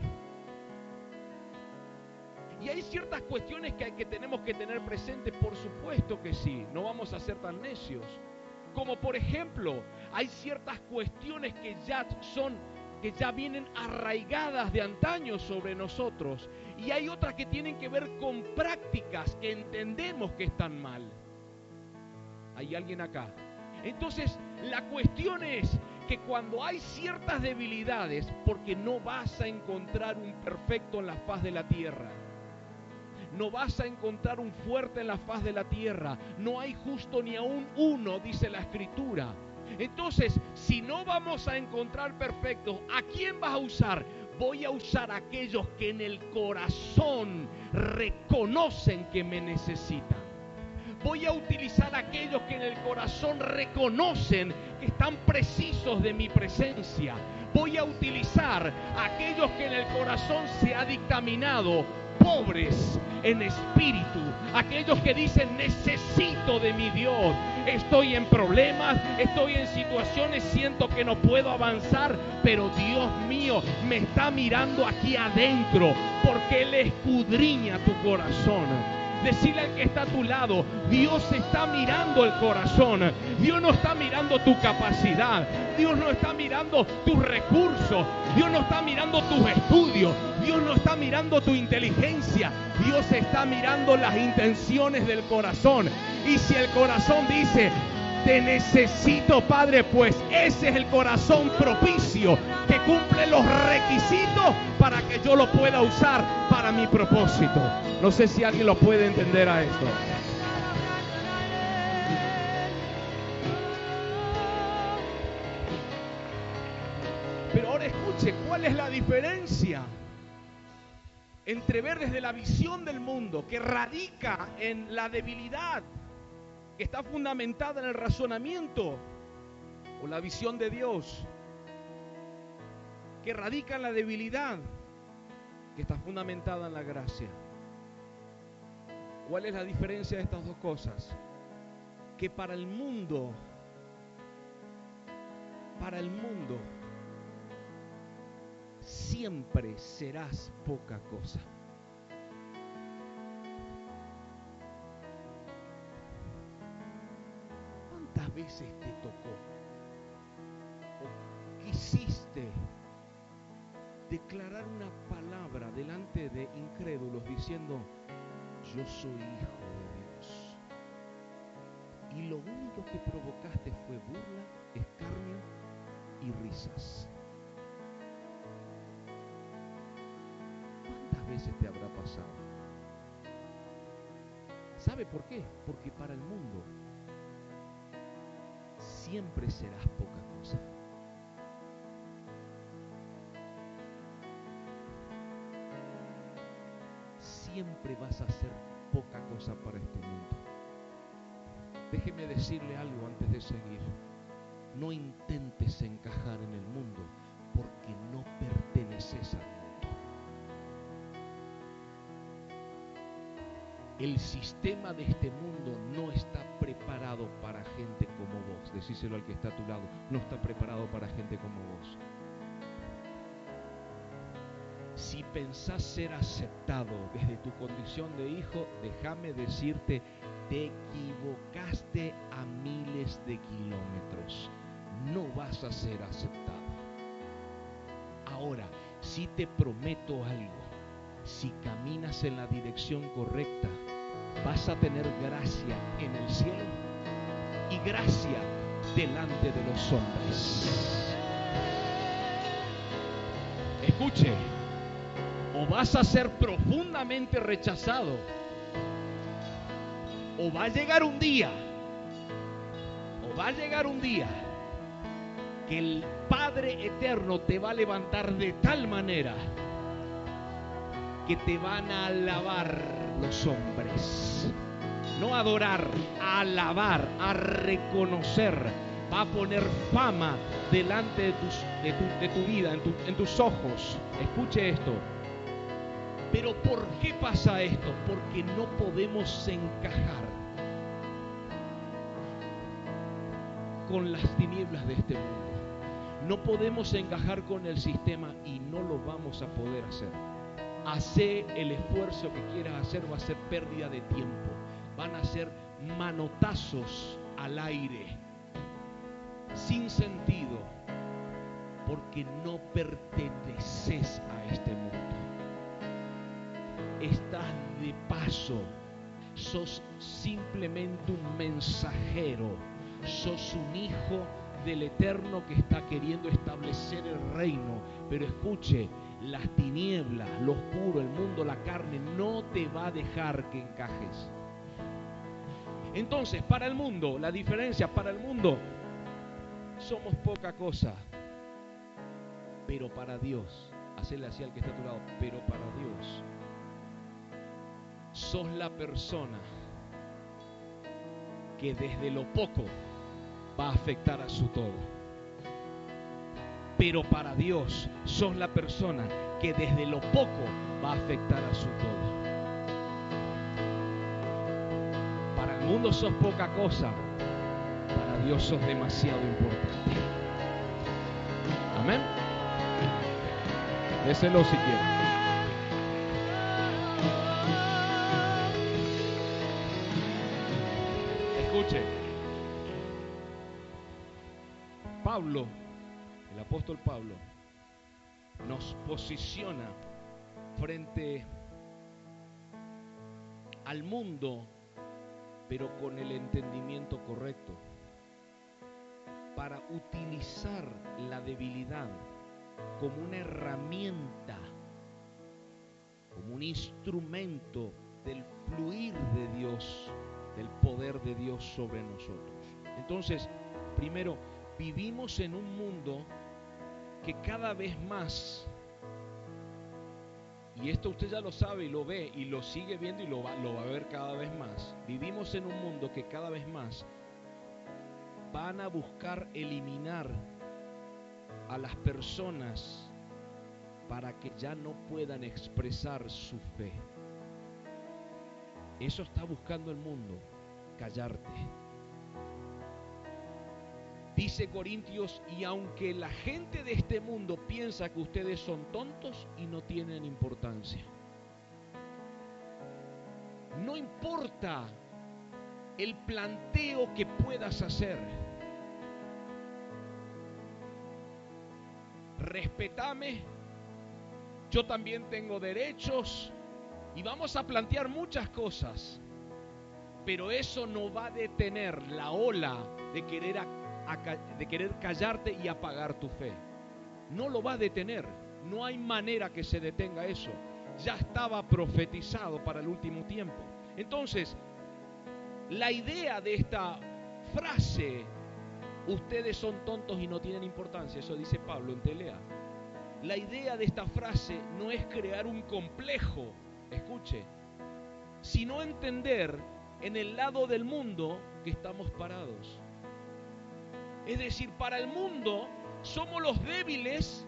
Y 2.61 2.69
hay 2.69 2.83
ciertas 2.83 3.23
cuestiones 3.23 3.75
que, 3.75 3.95
que 3.95 4.05
tenemos 4.07 4.41
que 4.41 4.55
tener 4.55 4.81
presentes, 4.81 5.33
por 5.37 5.55
supuesto 5.55 6.21
que 6.21 6.35
sí, 6.35 6.67
no 6.75 6.83
vamos 6.83 7.13
a 7.13 7.21
ser 7.21 7.37
tan 7.37 7.63
necios. 7.63 8.05
Como 8.75 8.97
por 8.97 9.15
ejemplo, 9.15 9.85
hay 10.13 10.27
ciertas 10.27 10.81
cuestiones 10.81 11.55
que 11.55 11.77
ya 11.87 12.05
son 12.35 12.57
que 13.01 13.13
ya 13.13 13.31
vienen 13.31 13.69
arraigadas 13.77 14.73
de 14.73 14.81
antaño 14.81 15.39
sobre 15.39 15.77
nosotros 15.77 16.49
y 16.79 16.91
hay 16.91 17.09
otras 17.09 17.35
que 17.35 17.47
tienen 17.47 17.79
que 17.79 17.89
ver 17.89 18.17
con 18.19 18.43
prácticas 18.57 19.37
que 19.37 19.53
entendemos 19.53 20.33
que 20.33 20.45
están 20.45 20.81
mal. 20.81 21.09
¿Hay 22.57 22.75
alguien 22.75 23.01
acá? 23.01 23.29
Entonces, 23.85 24.39
la 24.65 24.83
cuestión 24.89 25.45
es 25.45 25.79
que 26.09 26.19
cuando 26.19 26.65
hay 26.65 26.79
ciertas 26.81 27.43
debilidades, 27.43 28.33
porque 28.45 28.75
no 28.75 28.99
vas 29.01 29.41
a 29.41 29.47
encontrar 29.47 30.17
un 30.17 30.33
perfecto 30.45 31.01
en 31.01 31.07
la 31.07 31.15
faz 31.15 31.43
de 31.43 31.51
la 31.51 31.69
tierra, 31.69 32.11
no 33.37 33.51
vas 33.51 33.79
a 33.81 33.87
encontrar 33.87 34.41
un 34.41 34.53
fuerte 34.53 35.03
en 35.03 35.09
la 35.09 35.19
faz 35.19 35.45
de 35.45 35.53
la 35.53 35.65
tierra, 35.65 36.17
no 36.39 36.59
hay 36.59 36.75
justo 36.75 37.23
ni 37.23 37.37
aún 37.37 37.67
uno, 37.77 38.19
dice 38.19 38.49
la 38.49 38.61
escritura. 38.61 39.35
Entonces, 39.79 40.41
si 40.55 40.81
no 40.81 41.05
vamos 41.05 41.47
a 41.49 41.57
encontrar 41.57 42.17
perfectos, 42.17 42.79
¿a 42.93 43.03
quién 43.03 43.39
vas 43.41 43.53
a 43.53 43.59
usar? 43.59 44.05
Voy 44.39 44.65
a 44.65 44.71
usar 44.71 45.11
a 45.11 45.17
aquellos 45.17 45.69
que 45.79 45.91
en 45.91 46.01
el 46.01 46.19
corazón 46.31 47.49
reconocen 47.73 49.05
que 49.11 49.25
me 49.25 49.41
necesitan. 49.41 50.26
Voy 51.07 51.25
a 51.25 51.31
utilizar 51.31 51.95
aquellos 51.95 52.43
que 52.49 52.57
en 52.57 52.63
el 52.63 52.75
corazón 52.79 53.39
reconocen 53.39 54.53
que 54.81 54.87
están 54.87 55.15
precisos 55.25 56.03
de 56.03 56.13
mi 56.13 56.29
presencia. 56.29 57.15
Voy 57.55 57.77
a 57.77 57.85
utilizar 57.85 58.73
aquellos 58.99 59.49
que 59.53 59.67
en 59.67 59.73
el 59.73 59.87
corazón 59.97 60.45
se 60.61 60.75
ha 60.75 60.85
dictaminado 60.85 61.87
pobres 62.19 62.99
en 63.23 63.41
espíritu, 63.41 64.19
aquellos 64.53 64.99
que 64.99 65.15
dicen 65.15 65.57
necesito 65.57 66.59
de 66.59 66.73
mi 66.73 66.91
Dios, 66.91 67.37
estoy 67.69 68.17
en 68.17 68.25
problemas, 68.25 69.01
estoy 69.17 69.55
en 69.55 69.69
situaciones, 69.69 70.43
siento 70.43 70.89
que 70.89 71.05
no 71.05 71.15
puedo 71.15 71.53
avanzar, 71.53 72.17
pero 72.43 72.69
Dios 72.71 73.09
mío 73.29 73.63
me 73.89 73.99
está 73.99 74.33
mirando 74.33 74.85
aquí 74.85 75.15
adentro 75.15 75.95
porque 76.25 76.63
Él 76.63 76.75
escudriña 76.75 77.79
tu 77.85 77.95
corazón. 78.03 79.06
Decirle 79.27 79.63
al 79.63 79.75
que 79.75 79.83
está 79.83 80.03
a 80.03 80.07
tu 80.07 80.23
lado, 80.23 80.65
Dios 80.89 81.21
está 81.33 81.67
mirando 81.67 82.25
el 82.25 82.33
corazón. 82.39 83.13
Dios 83.41 83.61
no 83.61 83.71
está 83.71 83.93
mirando 83.93 84.39
tu 84.41 84.57
capacidad. 84.61 85.45
Dios 85.77 85.99
no 85.99 86.11
está 86.11 86.33
mirando 86.33 86.85
tus 87.05 87.19
recursos. 87.19 88.07
Dios 88.37 88.51
no 88.53 88.61
está 88.61 88.83
mirando 88.83 89.21
tus 89.23 89.51
estudios. 89.51 90.15
Dios 90.47 90.63
no 90.63 90.75
está 90.75 90.95
mirando 90.95 91.41
tu 91.41 91.51
inteligencia, 91.51 92.53
Dios 92.85 93.11
está 93.11 93.45
mirando 93.45 93.97
las 93.97 94.17
intenciones 94.17 95.05
del 95.05 95.21
corazón. 95.23 95.89
Y 96.25 96.39
si 96.39 96.55
el 96.55 96.69
corazón 96.69 97.27
dice, 97.29 97.73
te 98.25 98.41
necesito, 98.41 99.41
Padre, 99.41 99.83
pues 99.83 100.17
ese 100.31 100.69
es 100.69 100.77
el 100.77 100.87
corazón 100.87 101.51
propicio 101.59 102.39
que 102.69 102.79
cumple 102.83 103.27
los 103.27 103.45
requisitos 103.45 104.55
para 104.79 105.03
que 105.03 105.21
yo 105.25 105.35
lo 105.35 105.51
pueda 105.51 105.83
usar 105.83 106.25
para 106.67 106.79
mi 106.79 106.89
propósito. 106.89 107.61
No 108.03 108.11
sé 108.11 108.27
si 108.27 108.43
alguien 108.43 108.67
lo 108.67 108.75
puede 108.75 109.07
entender 109.07 109.49
a 109.49 109.63
esto. 109.63 109.87
Pero 117.53 117.69
ahora 117.69 117.87
escuche, 117.87 118.35
¿cuál 118.49 118.65
es 118.65 118.75
la 118.75 118.91
diferencia 118.91 119.83
entre 121.45 121.83
ver 121.83 122.01
desde 122.01 122.21
la 122.21 122.33
visión 122.33 122.85
del 122.85 122.99
mundo 122.99 123.47
que 123.49 123.61
radica 123.61 124.49
en 124.59 124.93
la 124.93 125.09
debilidad, 125.09 125.85
que 126.77 126.83
está 126.83 127.05
fundamentada 127.05 127.81
en 127.81 127.87
el 127.87 127.95
razonamiento, 127.95 128.99
o 130.03 130.07
la 130.09 130.19
visión 130.19 130.59
de 130.59 130.71
Dios, 130.71 131.25
que 133.23 133.33
radica 133.33 133.77
en 133.77 133.83
la 133.83 133.93
debilidad, 133.93 134.59
que 135.77 135.83
está 135.83 135.95
fundamentada 135.97 136.67
en 136.67 136.73
la 136.73 136.83
gracia? 136.83 137.29
¿Cuál 139.29 139.45
es 139.45 139.55
la 139.55 139.63
diferencia 139.63 140.17
de 140.17 140.25
estas 140.25 140.45
dos 140.45 140.57
cosas? 140.57 141.15
Que 142.17 142.31
para 142.31 142.55
el 142.55 142.67
mundo, 142.67 143.31
para 145.79 145.99
el 145.99 146.11
mundo, 146.11 146.59
siempre 148.81 149.77
serás 149.77 150.51
poca 150.65 150.99
cosa. 151.11 151.41
¿Cuántas 157.91 158.35
veces 158.35 158.81
te 158.81 158.89
tocó 159.03 159.35
o 161.03 161.65
quisiste 161.65 162.49
declarar 164.11 164.65
una 164.69 164.91
palabra 165.09 165.71
delante 165.73 166.29
de 166.31 166.49
incrédulos 166.55 167.25
diciendo, 167.25 167.81
yo 168.75 168.87
soy 168.87 169.15
hijo 169.15 169.57
de 169.75 169.87
Dios? 169.99 170.57
Y 172.15 172.29
lo 172.29 172.37
único 172.39 172.85
que 172.85 172.99
provocaste 173.11 173.73
fue 173.87 173.99
burla, 173.99 174.45
escarnio 174.75 175.37
y 176.23 176.31
risas. 176.43 177.09
¿Cuántas 180.83 181.29
veces 181.29 181.59
te 181.59 181.69
habrá 181.69 181.89
pasado? 181.95 182.47
¿Sabe 184.79 185.05
por 185.05 185.25
qué? 185.25 185.43
Porque 185.67 185.91
para 185.91 186.15
el 186.15 186.21
mundo 186.21 186.63
siempre 188.79 189.51
serás 189.51 189.87
poca 189.99 190.21
cosa. 190.39 190.76
Siempre 197.57 197.97
vas 197.97 198.21
a 198.21 198.29
ser 198.29 198.51
poca 198.93 199.19
cosa 199.31 199.55
para 199.55 199.79
este 199.79 199.99
mundo. 199.99 200.29
Déjeme 201.91 202.27
decirle 202.27 202.77
algo 202.77 203.07
antes 203.07 203.33
de 203.33 203.41
seguir. 203.41 203.81
No 204.75 204.93
intentes 204.93 205.81
encajar 205.81 206.39
en 206.43 206.53
el 206.53 206.61
mundo 206.61 207.01
porque 207.55 207.95
no 208.13 208.23
perteneces 208.39 209.37
al 209.37 209.41
mundo. 209.41 209.89
El 214.01 214.19
sistema 214.19 214.93
de 214.93 215.05
este 215.05 215.31
mundo 215.31 215.81
no 215.95 216.13
está 216.13 216.45
preparado 216.61 217.27
para 217.41 217.65
gente 217.79 218.07
como 218.19 218.35
vos. 218.35 218.71
Decíselo 218.75 219.17
al 219.17 219.25
que 219.25 219.33
está 219.33 219.49
a 219.49 219.57
tu 219.57 219.67
lado. 219.67 219.89
No 220.11 220.19
está 220.19 220.39
preparado 220.43 220.85
para 220.91 221.09
gente 221.09 221.39
como 221.39 221.59
vos. 221.73 221.97
Si 225.17 225.23
pensás 225.33 225.83
ser 225.83 226.13
aceptado 226.13 226.93
desde 227.15 227.39
tu 227.39 227.51
condición 227.53 228.15
de 228.19 228.29
hijo, 228.29 228.67
déjame 228.83 229.33
decirte, 229.33 230.03
te 230.51 230.67
equivocaste 230.67 232.13
a 232.33 232.45
miles 232.63 233.19
de 233.27 233.39
kilómetros. 233.39 234.51
No 235.15 235.27
vas 235.35 235.65
a 235.65 235.73
ser 235.73 236.03
aceptado. 236.03 236.59
Ahora, 238.27 238.69
si 239.01 239.27
te 239.29 239.47
prometo 239.47 240.23
algo, 240.23 240.53
si 241.25 241.49
caminas 241.65 242.23
en 242.23 242.37
la 242.37 242.47
dirección 242.49 243.09
correcta, 243.15 243.69
vas 244.45 244.69
a 244.69 244.77
tener 244.77 245.11
gracia 245.23 245.77
en 245.99 246.15
el 246.15 246.29
cielo 246.29 246.65
y 247.71 247.79
gracia 247.89 248.39
delante 248.95 249.51
de 249.51 249.65
los 249.65 249.93
hombres. 249.93 251.17
Escuche, 253.83 254.35
o 255.57 255.67
vas 255.67 255.95
a 255.95 256.05
ser 256.05 256.31
profundamente 256.33 257.41
rechazado, 257.41 258.19
o 260.39 260.53
va 260.53 260.65
a 260.65 260.69
llegar 260.69 261.03
un 261.03 261.19
día, 261.19 261.51
o 263.25 263.37
va 263.37 263.49
a 263.49 263.53
llegar 263.53 263.87
un 263.87 264.01
día 264.01 264.29
que 265.67 265.79
el 265.79 266.05
Padre 266.29 266.87
Eterno 266.87 267.41
te 267.41 267.59
va 267.59 267.71
a 267.71 267.75
levantar 267.75 268.35
de 268.35 268.53
tal 268.55 268.87
manera 268.87 269.35
que 271.27 271.37
te 271.37 271.57
van 271.57 271.91
a 271.91 272.07
alabar 272.07 272.79
los 273.21 273.47
hombres. 273.47 274.53
No 275.21 275.35
adorar, 275.35 275.89
a 276.21 276.41
alabar, 276.41 277.09
a 277.19 277.33
reconocer. 277.33 278.55
Va 279.13 279.23
a 279.23 279.25
poner 279.25 279.63
fama 279.93 280.37
delante 280.71 281.33
de, 281.83 282.29
tu, 282.29 282.45
vida, 282.47 282.75
en, 282.75 282.83
en 283.07 283.15
tus 283.15 283.41
ojos. 283.41 283.97
Escuche 284.21 284.69
esto. 284.71 284.93
Pero 286.37 286.53
¿por 286.53 286.85
qué 287.01 287.15
pasa 287.15 287.63
esto? 287.63 287.95
Porque 288.07 288.43
no 288.43 288.67
podemos 288.77 289.49
encajar 289.49 290.23
con 293.89 294.13
las 294.13 294.21
tinieblas 294.37 294.87
de 294.87 294.93
este 294.93 295.15
mundo. 295.15 296.29
No 296.29 296.37
podemos 296.43 296.93
encajar 296.93 297.43
con 297.45 297.65
el 297.65 297.81
sistema 297.81 298.35
y 298.45 298.61
no 298.61 298.83
lo 298.83 298.99
vamos 298.99 299.41
a 299.41 299.47
poder 299.47 299.83
hacer. 299.85 300.11
Hace 300.85 301.47
el 301.59 301.73
esfuerzo 301.73 302.31
que 302.31 302.45
quieras 302.53 302.87
hacer, 302.87 303.11
va 303.11 303.17
a 303.17 303.21
ser 303.21 303.37
pérdida 303.49 303.89
de 303.89 304.03
tiempo. 304.03 304.51
Van 304.95 305.15
a 305.15 305.25
ser 305.25 305.49
manotazos 305.97 307.19
al 307.39 307.59
aire, 307.59 308.15
sin 309.55 309.89
sentido, 309.89 310.59
porque 311.89 312.27
no 312.45 312.59
perteneces 312.75 314.21
a 314.21 314.53
este 314.53 314.73
mundo. 314.73 315.26
Estás 317.01 317.45
de 317.81 317.95
paso, 318.09 318.61
sos 319.35 319.83
simplemente 319.99 321.13
un 321.13 321.37
mensajero, 321.37 322.57
sos 323.05 323.55
un 323.55 323.77
hijo 323.77 324.27
del 324.65 324.83
Eterno 324.83 325.47
que 325.47 325.55
está 325.55 325.87
queriendo 325.87 326.29
establecer 326.29 327.07
el 327.07 327.21
reino. 327.35 327.81
Pero 328.11 328.27
escuche, 328.27 328.89
las 329.23 329.49
tinieblas, 329.57 330.29
lo 330.43 330.53
oscuro, 330.53 331.01
el 331.01 331.09
mundo, 331.09 331.45
la 331.45 331.63
carne, 331.63 331.99
no 331.99 332.45
te 332.53 332.67
va 332.69 332.87
a 332.87 332.91
dejar 332.91 333.49
que 333.51 333.61
encajes. 333.61 334.31
Entonces, 335.95 336.43
para 336.43 336.67
el 336.67 336.75
mundo, 336.75 337.19
la 337.19 337.33
diferencia, 337.33 337.89
para 337.89 338.11
el 338.11 338.19
mundo, 338.19 338.59
somos 339.79 340.15
poca 340.17 340.53
cosa. 340.53 340.95
Pero 342.67 342.89
para 342.89 343.17
Dios, 343.17 343.73
hacerle 343.97 344.27
así 344.27 344.43
al 344.43 344.53
que 344.53 344.61
está 344.61 344.73
a 344.73 344.77
tu 344.77 344.85
lado, 344.85 345.01
pero 345.21 345.39
para 345.47 345.65
Dios, 345.79 346.23
sos 348.17 348.47
la 348.53 348.71
persona 348.71 349.39
que 351.61 351.75
desde 351.75 352.11
lo 352.11 352.25
poco 352.33 352.65
va 353.61 353.69
a 353.69 353.73
afectar 353.73 354.21
a 354.23 354.29
su 354.29 354.47
todo. 354.49 354.73
Pero 356.79 357.03
para 357.05 357.35
Dios 357.35 357.91
sos 358.05 358.35
la 358.37 358.49
persona 358.49 359.05
que 359.41 359.53
desde 359.53 359.85
lo 359.85 360.01
poco 360.13 360.45
va 360.83 360.93
a 360.93 360.95
afectar 360.95 361.45
a 361.45 361.55
su 361.55 361.67
todo. 361.67 362.07
Para 365.37 365.59
el 365.59 365.67
mundo 365.67 365.93
sos 365.93 366.13
poca 366.15 366.49
cosa, 366.55 366.91
para 367.89 368.25
Dios 368.25 368.43
sos 368.43 368.61
demasiado 368.63 369.21
importante. 369.21 370.01
Amén. 371.79 372.01
Déselo 374.07 374.43
si 374.45 374.57
quiere. 374.57 374.96
Pablo, 385.03 385.47
el 386.33 386.41
apóstol 386.41 386.79
Pablo, 386.85 387.15
nos 388.47 388.77
posiciona 388.87 389.69
frente 390.61 391.25
al 393.65 393.83
mundo, 393.83 394.47
pero 395.49 395.75
con 395.79 395.99
el 395.99 396.13
entendimiento 396.13 397.05
correcto, 397.05 397.57
para 399.35 399.61
utilizar 399.71 400.69
la 401.09 401.21
debilidad 401.21 401.89
como 402.79 402.97
una 403.05 403.19
herramienta, 403.19 404.39
como 406.15 406.35
un 406.35 406.43
instrumento 406.43 407.73
del 408.05 408.23
fluir 408.47 408.95
de 409.15 409.29
Dios, 409.39 409.91
del 410.37 410.49
poder 410.63 411.01
de 411.03 411.15
Dios 411.15 411.45
sobre 411.45 411.83
nosotros. 411.83 412.31
Entonces, 412.79 413.29
primero, 413.77 414.17
vivimos 414.59 415.19
en 415.21 415.35
un 415.35 415.57
mundo 415.57 416.05
que 417.05 417.15
cada 417.23 417.55
vez 417.55 417.79
más, 417.83 418.47
y 420.63 420.71
esto 420.71 420.91
usted 420.91 421.09
ya 421.09 421.21
lo 421.21 421.33
sabe 421.33 421.65
y 421.65 421.69
lo 421.69 421.85
ve 421.85 422.11
y 422.15 422.27
lo 422.27 422.43
sigue 422.43 422.77
viendo 422.77 423.03
y 423.03 423.07
lo 423.07 423.23
va, 423.23 423.35
lo 423.37 423.55
va 423.55 423.63
a 423.63 423.67
ver 423.67 423.89
cada 423.89 424.15
vez 424.15 424.33
más, 424.39 424.75
vivimos 424.87 425.35
en 425.35 425.47
un 425.47 425.59
mundo 425.63 425.93
que 425.93 426.07
cada 426.07 426.31
vez 426.31 426.47
más 426.49 426.87
van 428.33 428.61
a 428.61 428.69
buscar 428.69 429.29
eliminar 429.35 430.11
a 431.49 431.59
las 431.59 431.75
personas 431.77 432.91
para 433.89 434.19
que 434.19 434.33
ya 434.37 434.55
no 434.55 434.73
puedan 434.89 435.23
expresar 435.23 436.11
su 436.11 436.39
fe. 436.57 436.73
Eso 438.79 439.03
está 439.03 439.25
buscando 439.25 439.71
el 439.71 439.79
mundo, 439.79 440.19
callarte. 440.79 441.31
Dice 444.15 444.49
Corintios, 444.49 445.23
y 445.39 445.45
aunque 445.45 445.93
la 445.95 446.09
gente 446.09 446.63
de 446.63 446.73
este 446.73 447.01
mundo 447.01 447.37
piensa 447.47 447.91
que 447.91 448.01
ustedes 448.01 448.41
son 448.41 448.65
tontos 448.73 449.27
y 449.37 449.47
no 449.47 449.63
tienen 449.63 450.05
importancia, 450.05 450.83
no 453.65 453.77
importa 453.77 454.67
el 455.79 455.95
planteo 455.95 456.93
que 456.95 457.05
puedas 457.07 457.61
hacer, 457.61 457.99
respetame, 462.19 463.23
yo 464.51 464.65
también 464.65 465.09
tengo 465.11 465.39
derechos 465.41 466.33
y 466.97 467.03
vamos 467.03 467.37
a 467.37 467.47
plantear 467.47 467.89
muchas 467.89 468.31
cosas, 468.31 469.01
pero 470.07 470.31
eso 470.31 470.67
no 470.67 470.93
va 470.93 471.07
a 471.07 471.11
detener 471.11 471.91
la 471.93 472.11
ola 472.11 472.57
de 472.95 473.05
querer, 473.05 473.37
de 474.39 474.47
querer 474.47 474.79
callarte 474.81 475.33
y 475.33 475.47
apagar 475.47 476.01
tu 476.01 476.09
fe. 476.09 476.33
No 477.11 477.29
lo 477.29 477.43
va 477.43 477.53
a 477.53 477.59
detener, 477.59 478.07
no 478.47 478.65
hay 478.65 478.79
manera 478.79 479.31
que 479.31 479.45
se 479.45 479.61
detenga 479.61 480.07
eso. 480.07 480.31
Ya 480.83 480.97
estaba 480.97 481.47
profetizado 481.47 482.43
para 482.43 482.61
el 482.61 482.69
último 482.69 483.05
tiempo. 483.05 483.43
Entonces, 483.77 484.35
la 485.51 485.71
idea 485.71 486.21
de 486.23 486.35
esta 486.35 486.79
frase 487.35 488.05
ustedes 488.87 489.37
son 489.37 489.65
tontos 489.65 490.01
y 490.01 490.07
no 490.07 490.21
tienen 490.21 490.45
importancia, 490.45 491.01
eso 491.01 491.15
dice 491.15 491.39
Pablo 491.41 491.73
en 491.73 491.81
Telea. 491.81 492.19
La 493.03 493.17
idea 493.17 493.57
de 493.57 493.65
esta 493.67 493.85
frase 493.87 494.41
no 494.59 494.71
es 494.71 494.87
crear 494.87 495.27
un 495.27 495.43
complejo, 495.43 496.33
escuche, 496.71 497.25
sino 498.23 498.63
entender 498.63 499.39
en 499.81 499.97
el 499.97 500.17
lado 500.17 500.47
del 500.47 500.65
mundo 500.65 501.21
que 501.45 501.51
estamos 501.51 501.91
parados. 501.93 502.61
Es 504.07 504.19
decir, 504.19 504.51
para 504.53 504.79
el 504.79 504.89
mundo 504.89 505.49
somos 505.83 506.23
los 506.23 506.43
débiles 506.45 507.27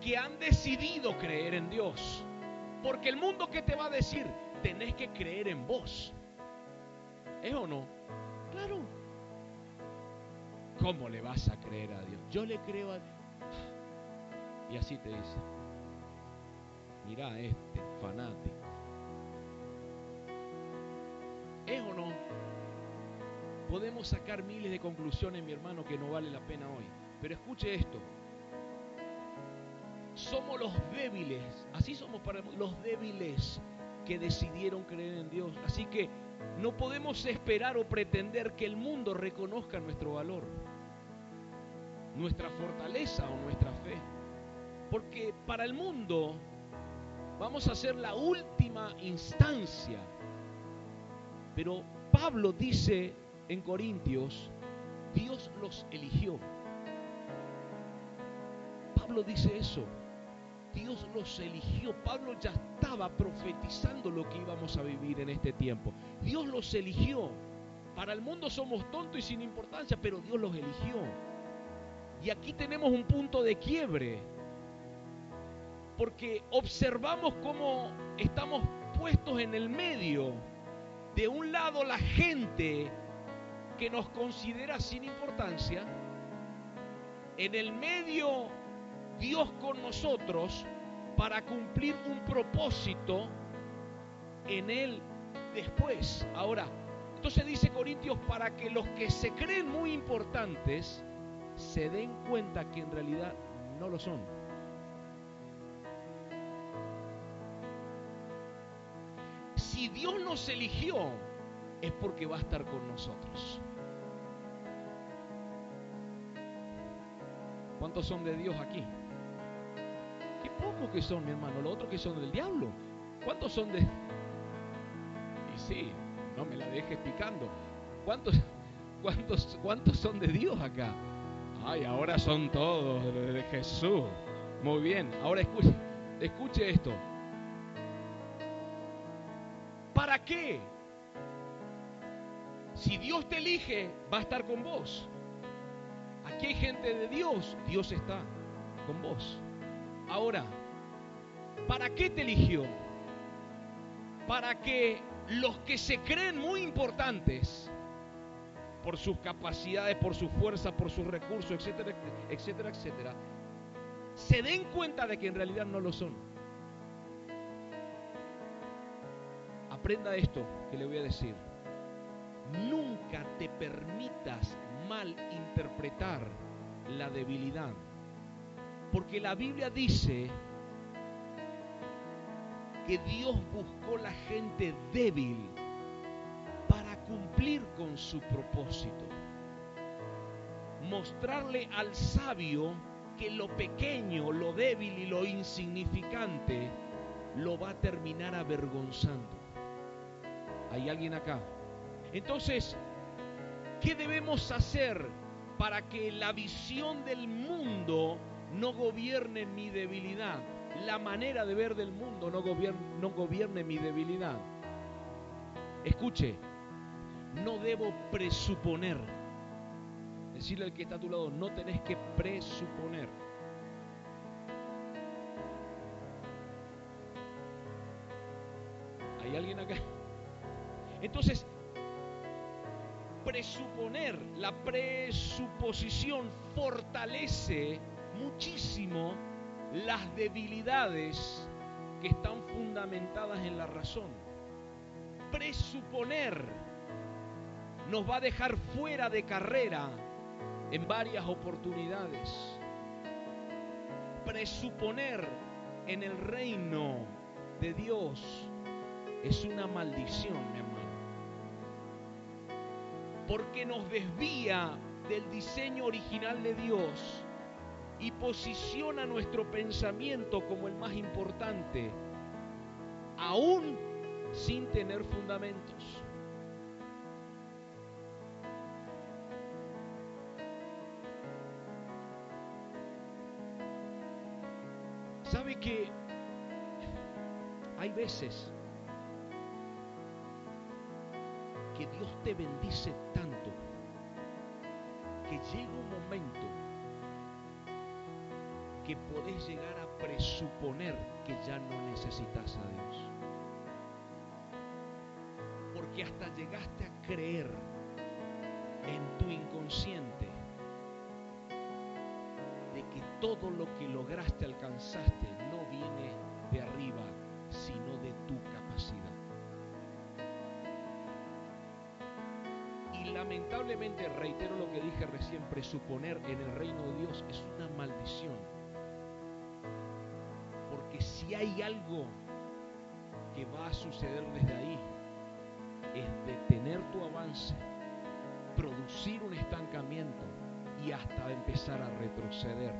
que 0.00 0.16
han 0.16 0.38
decidido 0.38 1.16
creer 1.18 1.54
en 1.54 1.70
Dios. 1.70 2.24
Porque 2.82 3.08
el 3.08 3.16
mundo 3.16 3.48
que 3.48 3.62
te 3.62 3.74
va 3.74 3.86
a 3.86 3.90
decir, 3.90 4.26
tenés 4.62 4.94
que 4.94 5.08
creer 5.10 5.48
en 5.48 5.66
vos. 5.66 6.12
¿Es 7.42 7.54
o 7.54 7.66
no? 7.66 7.86
Claro, 8.50 8.80
¿Cómo 10.82 11.08
le 11.08 11.20
vas 11.20 11.48
a 11.48 11.60
creer 11.60 11.92
a 11.92 12.00
Dios? 12.02 12.20
Yo 12.30 12.44
le 12.44 12.58
creo 12.60 12.90
a 12.90 12.98
Dios. 12.98 13.14
Y 14.70 14.76
así 14.76 14.96
te 14.98 15.10
dice, 15.10 15.36
mira 17.06 17.38
este 17.38 17.80
fanático. 18.00 18.56
¿Es 21.66 21.80
o 21.80 21.94
no? 21.94 22.12
Podemos 23.68 24.08
sacar 24.08 24.42
miles 24.42 24.70
de 24.70 24.78
conclusiones, 24.78 25.42
mi 25.42 25.52
hermano, 25.52 25.84
que 25.84 25.96
no 25.96 26.10
vale 26.10 26.30
la 26.30 26.40
pena 26.40 26.68
hoy. 26.68 26.84
Pero 27.20 27.34
escuche 27.34 27.74
esto. 27.74 27.98
Somos 30.14 30.60
los 30.60 30.72
débiles, 30.92 31.42
así 31.72 31.94
somos 31.94 32.20
para 32.20 32.40
los 32.58 32.80
débiles 32.82 33.60
que 34.04 34.18
decidieron 34.18 34.84
creer 34.84 35.18
en 35.18 35.30
Dios. 35.30 35.56
Así 35.64 35.86
que 35.86 36.10
no 36.58 36.76
podemos 36.76 37.24
esperar 37.24 37.76
o 37.78 37.88
pretender 37.88 38.52
que 38.52 38.66
el 38.66 38.76
mundo 38.76 39.14
reconozca 39.14 39.80
nuestro 39.80 40.14
valor 40.14 40.44
nuestra 42.16 42.50
fortaleza 42.50 43.28
o 43.28 43.36
nuestra 43.44 43.72
fe. 43.72 43.96
Porque 44.90 45.34
para 45.46 45.64
el 45.64 45.74
mundo 45.74 46.36
vamos 47.42 47.66
a 47.66 47.74
ser 47.74 47.96
la 47.96 48.14
última 48.14 48.94
instancia. 49.00 49.98
Pero 51.56 51.82
Pablo 52.12 52.52
dice 52.52 53.12
en 53.48 53.60
Corintios, 53.62 54.48
Dios 55.12 55.50
los 55.60 55.84
eligió. 55.90 56.38
Pablo 58.94 59.24
dice 59.24 59.58
eso. 59.58 59.84
Dios 60.72 61.04
los 61.16 61.40
eligió. 61.40 61.92
Pablo 62.04 62.38
ya 62.38 62.52
estaba 62.52 63.08
profetizando 63.08 64.08
lo 64.08 64.28
que 64.28 64.38
íbamos 64.38 64.76
a 64.76 64.82
vivir 64.82 65.18
en 65.18 65.30
este 65.30 65.52
tiempo. 65.52 65.92
Dios 66.22 66.46
los 66.46 66.72
eligió. 66.74 67.28
Para 67.96 68.12
el 68.12 68.20
mundo 68.20 68.50
somos 68.50 68.88
tontos 68.92 69.18
y 69.18 69.22
sin 69.22 69.42
importancia, 69.42 69.98
pero 70.00 70.20
Dios 70.20 70.40
los 70.40 70.54
eligió. 70.54 71.02
Y 72.22 72.30
aquí 72.30 72.52
tenemos 72.52 72.92
un 72.92 73.02
punto 73.02 73.42
de 73.42 73.56
quiebre, 73.56 74.20
porque 76.02 76.42
observamos 76.50 77.32
cómo 77.44 77.92
estamos 78.18 78.64
puestos 78.98 79.38
en 79.38 79.54
el 79.54 79.68
medio. 79.68 80.34
De 81.14 81.28
un 81.28 81.52
lado 81.52 81.84
la 81.84 81.96
gente 81.96 82.90
que 83.78 83.88
nos 83.88 84.08
considera 84.08 84.80
sin 84.80 85.04
importancia, 85.04 85.84
en 87.36 87.54
el 87.54 87.72
medio 87.72 88.48
Dios 89.20 89.48
con 89.60 89.80
nosotros 89.80 90.66
para 91.16 91.40
cumplir 91.42 91.94
un 92.10 92.18
propósito 92.24 93.28
en 94.48 94.70
Él 94.70 95.00
después. 95.54 96.26
Ahora, 96.34 96.66
entonces 97.14 97.46
dice 97.46 97.70
Corintios, 97.70 98.18
para 98.26 98.56
que 98.56 98.70
los 98.70 98.88
que 98.88 99.08
se 99.08 99.30
creen 99.34 99.68
muy 99.68 99.92
importantes, 99.92 101.04
se 101.54 101.88
den 101.90 102.12
cuenta 102.28 102.68
que 102.72 102.80
en 102.80 102.90
realidad 102.90 103.34
no 103.78 103.88
lo 103.88 104.00
son. 104.00 104.41
Si 109.72 109.88
Dios 109.88 110.20
nos 110.20 110.50
eligió, 110.50 110.96
es 111.80 111.90
porque 111.92 112.26
va 112.26 112.36
a 112.36 112.40
estar 112.40 112.62
con 112.66 112.86
nosotros. 112.88 113.58
¿Cuántos 117.78 118.04
son 118.04 118.22
de 118.22 118.36
Dios 118.36 118.54
aquí? 118.60 118.84
Qué 120.42 120.50
pocos 120.62 120.90
que 120.92 121.00
son, 121.00 121.24
mi 121.24 121.30
hermano. 121.30 121.62
Los 121.62 121.72
otros 121.72 121.88
que 121.88 121.96
son 121.96 122.20
del 122.20 122.30
diablo. 122.30 122.66
¿Cuántos 123.24 123.50
son 123.54 123.72
de.? 123.72 123.78
Y 123.80 125.58
sí, 125.58 125.90
no 126.36 126.44
me 126.44 126.56
la 126.56 126.66
dejes 126.66 126.98
picando. 126.98 127.48
¿Cuántos, 128.04 128.34
cuántos, 129.00 129.58
cuántos 129.62 129.96
son 129.96 130.20
de 130.20 130.26
Dios 130.26 130.60
acá? 130.60 130.92
Ay, 131.64 131.84
ahora 131.84 132.18
son 132.18 132.50
todos 132.50 133.02
de 133.14 133.42
Jesús. 133.50 134.02
Muy 134.62 134.82
bien, 134.82 135.10
ahora 135.24 135.40
escuche, 135.40 135.74
escuche 136.20 136.68
esto. 136.68 136.92
¿Para 139.94 140.24
qué? 140.24 140.60
Si 142.74 142.96
Dios 142.98 143.28
te 143.28 143.38
elige, 143.38 143.90
va 144.12 144.18
a 144.18 144.20
estar 144.22 144.46
con 144.46 144.62
vos. 144.62 145.08
Aquí 146.24 146.46
hay 146.46 146.54
gente 146.54 146.94
de 146.94 147.08
Dios, 147.08 147.56
Dios 147.66 147.92
está 147.92 148.20
con 148.86 149.02
vos. 149.02 149.38
Ahora, 150.08 150.44
¿para 151.68 151.90
qué 151.90 152.10
te 152.10 152.22
eligió? 152.22 152.64
Para 154.26 154.60
que 154.60 155.00
los 155.28 155.58
que 155.58 155.76
se 155.76 155.98
creen 155.98 156.38
muy 156.38 156.62
importantes, 156.62 157.70
por 158.82 158.96
sus 158.96 159.18
capacidades, 159.18 159.96
por 159.96 160.14
su 160.14 160.28
fuerza, 160.28 160.76
por 160.76 160.90
sus 160.90 161.06
recursos, 161.06 161.52
etcétera, 161.52 161.94
etcétera, 162.28 162.70
etcétera, 162.70 163.14
se 164.14 164.42
den 164.42 164.64
cuenta 164.64 165.06
de 165.06 165.18
que 165.18 165.28
en 165.28 165.34
realidad 165.34 165.66
no 165.66 165.80
lo 165.80 165.92
son. 165.92 166.31
Aprenda 169.82 170.14
esto 170.14 170.46
que 170.70 170.76
le 170.76 170.86
voy 170.86 170.98
a 170.98 171.02
decir. 171.02 171.34
Nunca 172.70 173.26
te 173.36 173.48
permitas 173.48 174.56
mal 174.88 175.08
interpretar 175.32 176.24
la 176.96 177.10
debilidad. 177.10 177.72
Porque 178.92 179.20
la 179.20 179.34
Biblia 179.34 179.70
dice 179.70 180.30
que 182.86 182.96
Dios 182.98 183.34
buscó 183.52 183.96
la 183.96 184.12
gente 184.28 184.72
débil 184.92 185.50
para 186.68 186.96
cumplir 187.00 187.60
con 187.76 187.98
su 187.98 188.20
propósito. 188.20 189.04
Mostrarle 190.88 191.68
al 191.76 191.92
sabio 191.92 192.72
que 193.18 193.32
lo 193.32 193.48
pequeño, 193.56 194.30
lo 194.30 194.52
débil 194.52 194.96
y 194.96 195.06
lo 195.06 195.24
insignificante 195.24 196.70
lo 197.34 197.58
va 197.58 197.70
a 197.70 197.80
terminar 197.80 198.36
avergonzando. 198.36 199.41
¿Hay 200.72 200.88
alguien 200.88 201.12
acá? 201.12 201.38
Entonces, 202.14 202.76
¿qué 203.82 203.94
debemos 203.94 204.50
hacer 204.50 205.06
para 205.58 205.82
que 205.82 206.10
la 206.10 206.32
visión 206.32 207.04
del 207.04 207.28
mundo 207.28 208.18
no 208.54 208.72
gobierne 208.72 209.44
mi 209.44 209.68
debilidad? 209.68 210.40
La 210.86 210.98
manera 210.98 211.44
de 211.44 211.54
ver 211.54 211.74
del 211.74 211.92
mundo 211.92 212.30
no 212.30 212.40
gobierne, 213.10 213.62
mi 213.62 213.76
debilidad. 213.76 214.38
Escuche, 215.84 216.36
no 217.44 217.58
debo 217.58 217.92
presuponer. 218.10 218.96
Decirle 220.32 220.64
al 220.64 220.72
que 220.72 220.84
está 220.84 220.94
a 220.94 221.00
tu 221.00 221.10
lado, 221.10 221.30
no 221.30 221.54
tenés 221.54 221.82
que 221.82 221.98
presuponer. 222.16 223.08
¿Hay 229.22 229.36
alguien 229.36 229.60
acá? 229.60 229.74
Entonces, 231.02 231.44
presuponer, 233.24 234.18
la 234.36 234.52
presuposición 234.52 236.30
fortalece 236.54 237.80
muchísimo 238.22 239.14
las 239.72 240.14
debilidades 240.14 241.46
que 242.00 242.08
están 242.08 242.42
fundamentadas 242.44 243.44
en 243.44 243.58
la 243.58 243.66
razón. 243.66 244.10
Presuponer 245.30 246.44
nos 247.90 248.08
va 248.08 248.16
a 248.16 248.20
dejar 248.20 248.56
fuera 248.56 249.10
de 249.10 249.24
carrera 249.24 249.88
en 250.70 250.86
varias 250.86 251.26
oportunidades. 251.26 252.58
Presuponer 254.24 255.28
en 255.86 256.02
el 256.02 256.16
reino 256.16 257.06
de 257.60 257.74
Dios 257.74 258.48
es 259.24 259.44
una 259.44 259.66
maldición, 259.66 260.52
mi 260.52 260.58
hermano. 260.58 260.71
Porque 263.32 263.64
nos 263.64 263.88
desvía 263.88 264.78
del 265.08 265.30
diseño 265.30 265.86
original 265.86 266.42
de 266.42 266.52
Dios 266.52 267.24
y 267.98 268.10
posiciona 268.10 269.06
nuestro 269.06 269.50
pensamiento 269.50 270.46
como 270.46 270.68
el 270.68 270.74
más 270.74 270.92
importante, 270.92 271.90
aún 273.16 273.78
sin 274.32 274.66
tener 274.66 275.02
fundamentos. 275.04 276.02
¿Sabe 285.22 285.54
que 285.58 285.88
hay 287.78 287.92
veces 287.92 288.52
Dios 292.02 292.24
te 292.24 292.34
bendice 292.34 292.92
tanto 293.14 293.50
que 295.30 295.38
llega 295.56 295.70
un 295.70 295.88
momento 295.88 296.40
que 298.84 298.96
podés 298.96 299.46
llegar 299.46 299.78
a 299.78 299.98
presuponer 299.98 300.98
que 301.24 301.32
ya 301.46 301.60
no 301.60 301.80
necesitas 301.90 302.56
a 302.56 302.68
Dios. 302.70 303.08
Porque 305.76 306.02
hasta 306.02 306.26
llegaste 306.34 306.86
a 306.86 307.02
creer 307.02 307.48
en 308.84 309.18
tu 309.18 309.30
inconsciente 309.30 310.26
de 312.74 312.80
que 312.80 313.00
todo 313.20 313.48
lo 313.48 313.72
que 313.78 313.88
lograste, 313.88 314.46
alcanzaste, 314.46 315.41
lamentablemente, 323.32 324.08
reitero 324.10 324.56
lo 324.56 324.70
que 324.70 324.80
dije 324.80 325.06
recién, 325.06 325.42
presuponer 325.44 326.18
en 326.28 326.38
el 326.38 326.52
reino 326.52 326.82
de 326.82 326.98
Dios 326.98 327.24
es 327.30 327.42
una 327.56 327.66
maldición. 327.78 328.36
Porque 330.70 331.00
si 331.00 331.34
hay 331.34 331.62
algo 331.62 332.04
que 333.34 333.46
va 333.46 333.68
a 333.68 333.72
suceder 333.72 334.22
desde 334.34 334.54
ahí, 334.54 334.78
es 335.94 336.26
detener 336.26 336.82
tu 336.90 337.02
avance, 337.02 337.54
producir 338.54 339.22
un 339.22 339.32
estancamiento 339.32 340.22
y 340.84 340.92
hasta 340.92 341.30
empezar 341.32 341.80
a 341.80 341.88
retroceder, 341.98 342.74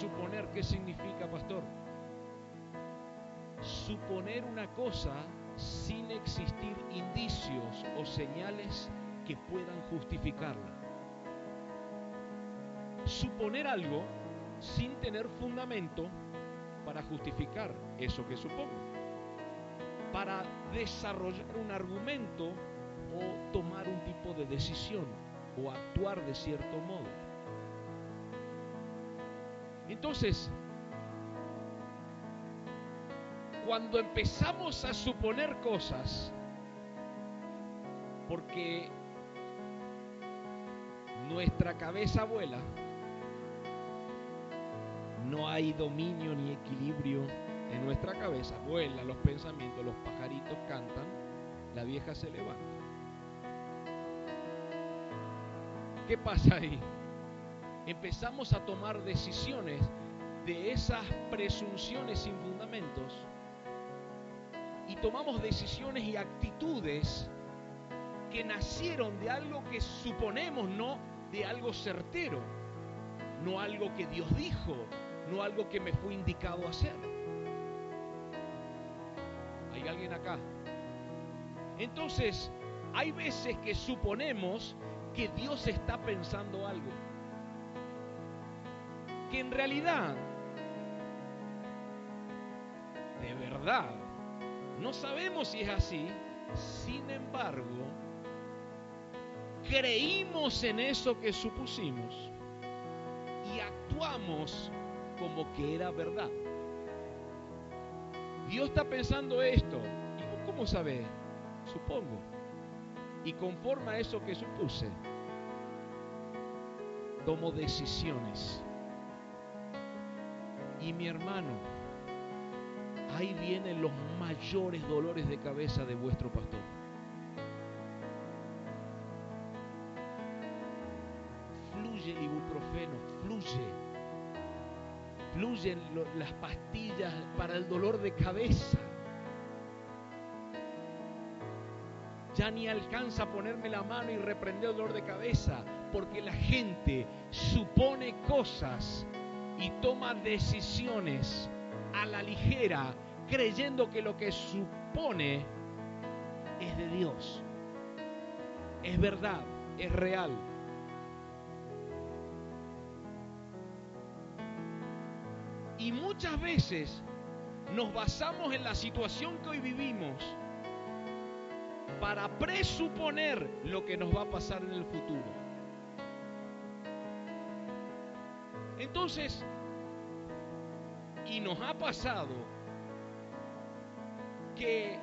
Presuponer, 0.00 0.48
¿qué 0.54 0.62
significa, 0.62 1.30
pastor? 1.30 1.62
Suponer 3.60 4.46
una 4.46 4.66
cosa 4.68 5.12
sin 5.56 6.10
existir 6.10 6.74
indicios 6.90 7.84
o 7.98 8.06
señales 8.06 8.90
que 9.26 9.36
puedan 9.36 9.78
justificarla. 9.90 10.72
Suponer 13.04 13.66
algo 13.66 14.04
sin 14.58 14.94
tener 15.02 15.28
fundamento 15.38 16.08
para 16.86 17.02
justificar 17.02 17.70
eso 17.98 18.26
que 18.26 18.38
supongo. 18.38 18.80
Para 20.14 20.44
desarrollar 20.72 21.58
un 21.62 21.70
argumento 21.72 22.46
o 22.46 23.52
tomar 23.52 23.86
un 23.86 24.02
tipo 24.04 24.32
de 24.32 24.46
decisión 24.46 25.04
o 25.62 25.70
actuar 25.70 26.24
de 26.24 26.34
cierto 26.34 26.78
modo. 26.78 27.29
Entonces, 29.90 30.48
cuando 33.66 33.98
empezamos 33.98 34.84
a 34.84 34.94
suponer 34.94 35.56
cosas, 35.60 36.32
porque 38.28 38.88
nuestra 41.28 41.76
cabeza 41.76 42.24
vuela, 42.24 42.58
no 45.28 45.48
hay 45.48 45.72
dominio 45.72 46.36
ni 46.36 46.52
equilibrio 46.52 47.22
en 47.72 47.84
nuestra 47.84 48.16
cabeza, 48.16 48.56
vuelan 48.68 49.08
los 49.08 49.16
pensamientos, 49.18 49.84
los 49.84 49.94
pajaritos 50.04 50.56
cantan, 50.68 51.06
la 51.74 51.82
vieja 51.82 52.14
se 52.14 52.30
levanta. 52.30 52.80
¿Qué 56.06 56.16
pasa 56.16 56.56
ahí? 56.56 56.80
Empezamos 57.90 58.52
a 58.52 58.64
tomar 58.64 59.02
decisiones 59.02 59.80
de 60.46 60.70
esas 60.70 61.04
presunciones 61.28 62.20
sin 62.20 62.38
fundamentos 62.38 63.26
y 64.86 64.94
tomamos 64.94 65.42
decisiones 65.42 66.04
y 66.04 66.16
actitudes 66.16 67.28
que 68.30 68.44
nacieron 68.44 69.18
de 69.18 69.28
algo 69.28 69.64
que 69.70 69.80
suponemos, 69.80 70.68
no 70.68 70.98
de 71.32 71.44
algo 71.44 71.72
certero, 71.72 72.40
no 73.44 73.58
algo 73.58 73.92
que 73.96 74.06
Dios 74.06 74.32
dijo, 74.36 74.76
no 75.28 75.42
algo 75.42 75.68
que 75.68 75.80
me 75.80 75.92
fue 75.92 76.14
indicado 76.14 76.68
hacer. 76.68 76.94
¿Hay 79.74 79.88
alguien 79.88 80.12
acá? 80.12 80.38
Entonces, 81.76 82.52
hay 82.94 83.10
veces 83.10 83.58
que 83.64 83.74
suponemos 83.74 84.76
que 85.12 85.26
Dios 85.30 85.66
está 85.66 86.00
pensando 86.00 86.68
algo. 86.68 87.09
Que 89.30 89.40
en 89.40 89.50
realidad, 89.50 90.16
de 93.20 93.34
verdad, 93.34 93.90
no 94.80 94.92
sabemos 94.92 95.48
si 95.48 95.60
es 95.60 95.68
así. 95.68 96.08
Sin 96.54 97.08
embargo, 97.08 97.86
creímos 99.68 100.64
en 100.64 100.80
eso 100.80 101.18
que 101.20 101.32
supusimos 101.32 102.30
y 103.54 103.60
actuamos 103.60 104.70
como 105.18 105.52
que 105.54 105.76
era 105.76 105.90
verdad. 105.90 106.30
Dios 108.48 108.68
está 108.68 108.84
pensando 108.84 109.42
esto. 109.42 109.78
¿Y 110.18 110.46
cómo 110.46 110.66
sabés? 110.66 111.06
Supongo. 111.72 112.18
Y 113.24 113.32
conforme 113.34 113.92
a 113.92 113.98
eso 113.98 114.20
que 114.24 114.34
supuse, 114.34 114.88
tomo 117.24 117.52
decisiones. 117.52 118.64
Y 120.80 120.92
mi 120.92 121.08
hermano, 121.08 121.48
ahí 123.16 123.34
vienen 123.34 123.82
los 123.82 123.92
mayores 124.18 124.86
dolores 124.88 125.28
de 125.28 125.38
cabeza 125.38 125.84
de 125.84 125.94
vuestro 125.94 126.30
pastor. 126.32 126.60
Fluye 131.72 132.12
ibuprofeno, 132.12 132.94
fluye. 133.22 133.90
Fluyen 135.34 135.78
las 136.16 136.32
pastillas 136.34 137.12
para 137.36 137.56
el 137.56 137.68
dolor 137.68 137.98
de 137.98 138.12
cabeza. 138.14 138.78
Ya 142.34 142.50
ni 142.50 142.68
alcanza 142.68 143.24
a 143.24 143.32
ponerme 143.32 143.68
la 143.68 143.82
mano 143.82 144.10
y 144.10 144.16
reprender 144.16 144.70
el 144.70 144.76
dolor 144.76 144.92
de 144.92 145.02
cabeza, 145.02 145.62
porque 145.92 146.22
la 146.22 146.32
gente 146.32 147.06
supone 147.30 148.14
cosas 148.26 149.06
y 149.60 149.70
toma 149.82 150.14
decisiones 150.14 151.50
a 151.92 152.06
la 152.06 152.22
ligera, 152.22 152.94
creyendo 153.28 153.90
que 153.90 154.00
lo 154.00 154.16
que 154.16 154.32
supone 154.32 155.44
es 156.60 156.76
de 156.78 156.88
Dios. 156.88 157.42
Es 158.82 158.98
verdad, 158.98 159.40
es 159.78 159.92
real. 159.92 160.30
Y 165.78 165.92
muchas 165.92 166.40
veces 166.40 167.02
nos 167.74 167.92
basamos 167.92 168.54
en 168.54 168.64
la 168.64 168.74
situación 168.74 169.38
que 169.38 169.50
hoy 169.50 169.60
vivimos 169.60 170.22
para 172.00 172.28
presuponer 172.38 173.48
lo 173.64 173.84
que 173.84 173.96
nos 173.96 174.14
va 174.14 174.22
a 174.22 174.30
pasar 174.30 174.62
en 174.62 174.72
el 174.72 174.84
futuro. 174.84 175.39
Entonces, 178.90 179.44
y 181.24 181.38
nos 181.38 181.60
ha 181.60 181.74
pasado 181.74 182.34
que 184.56 184.98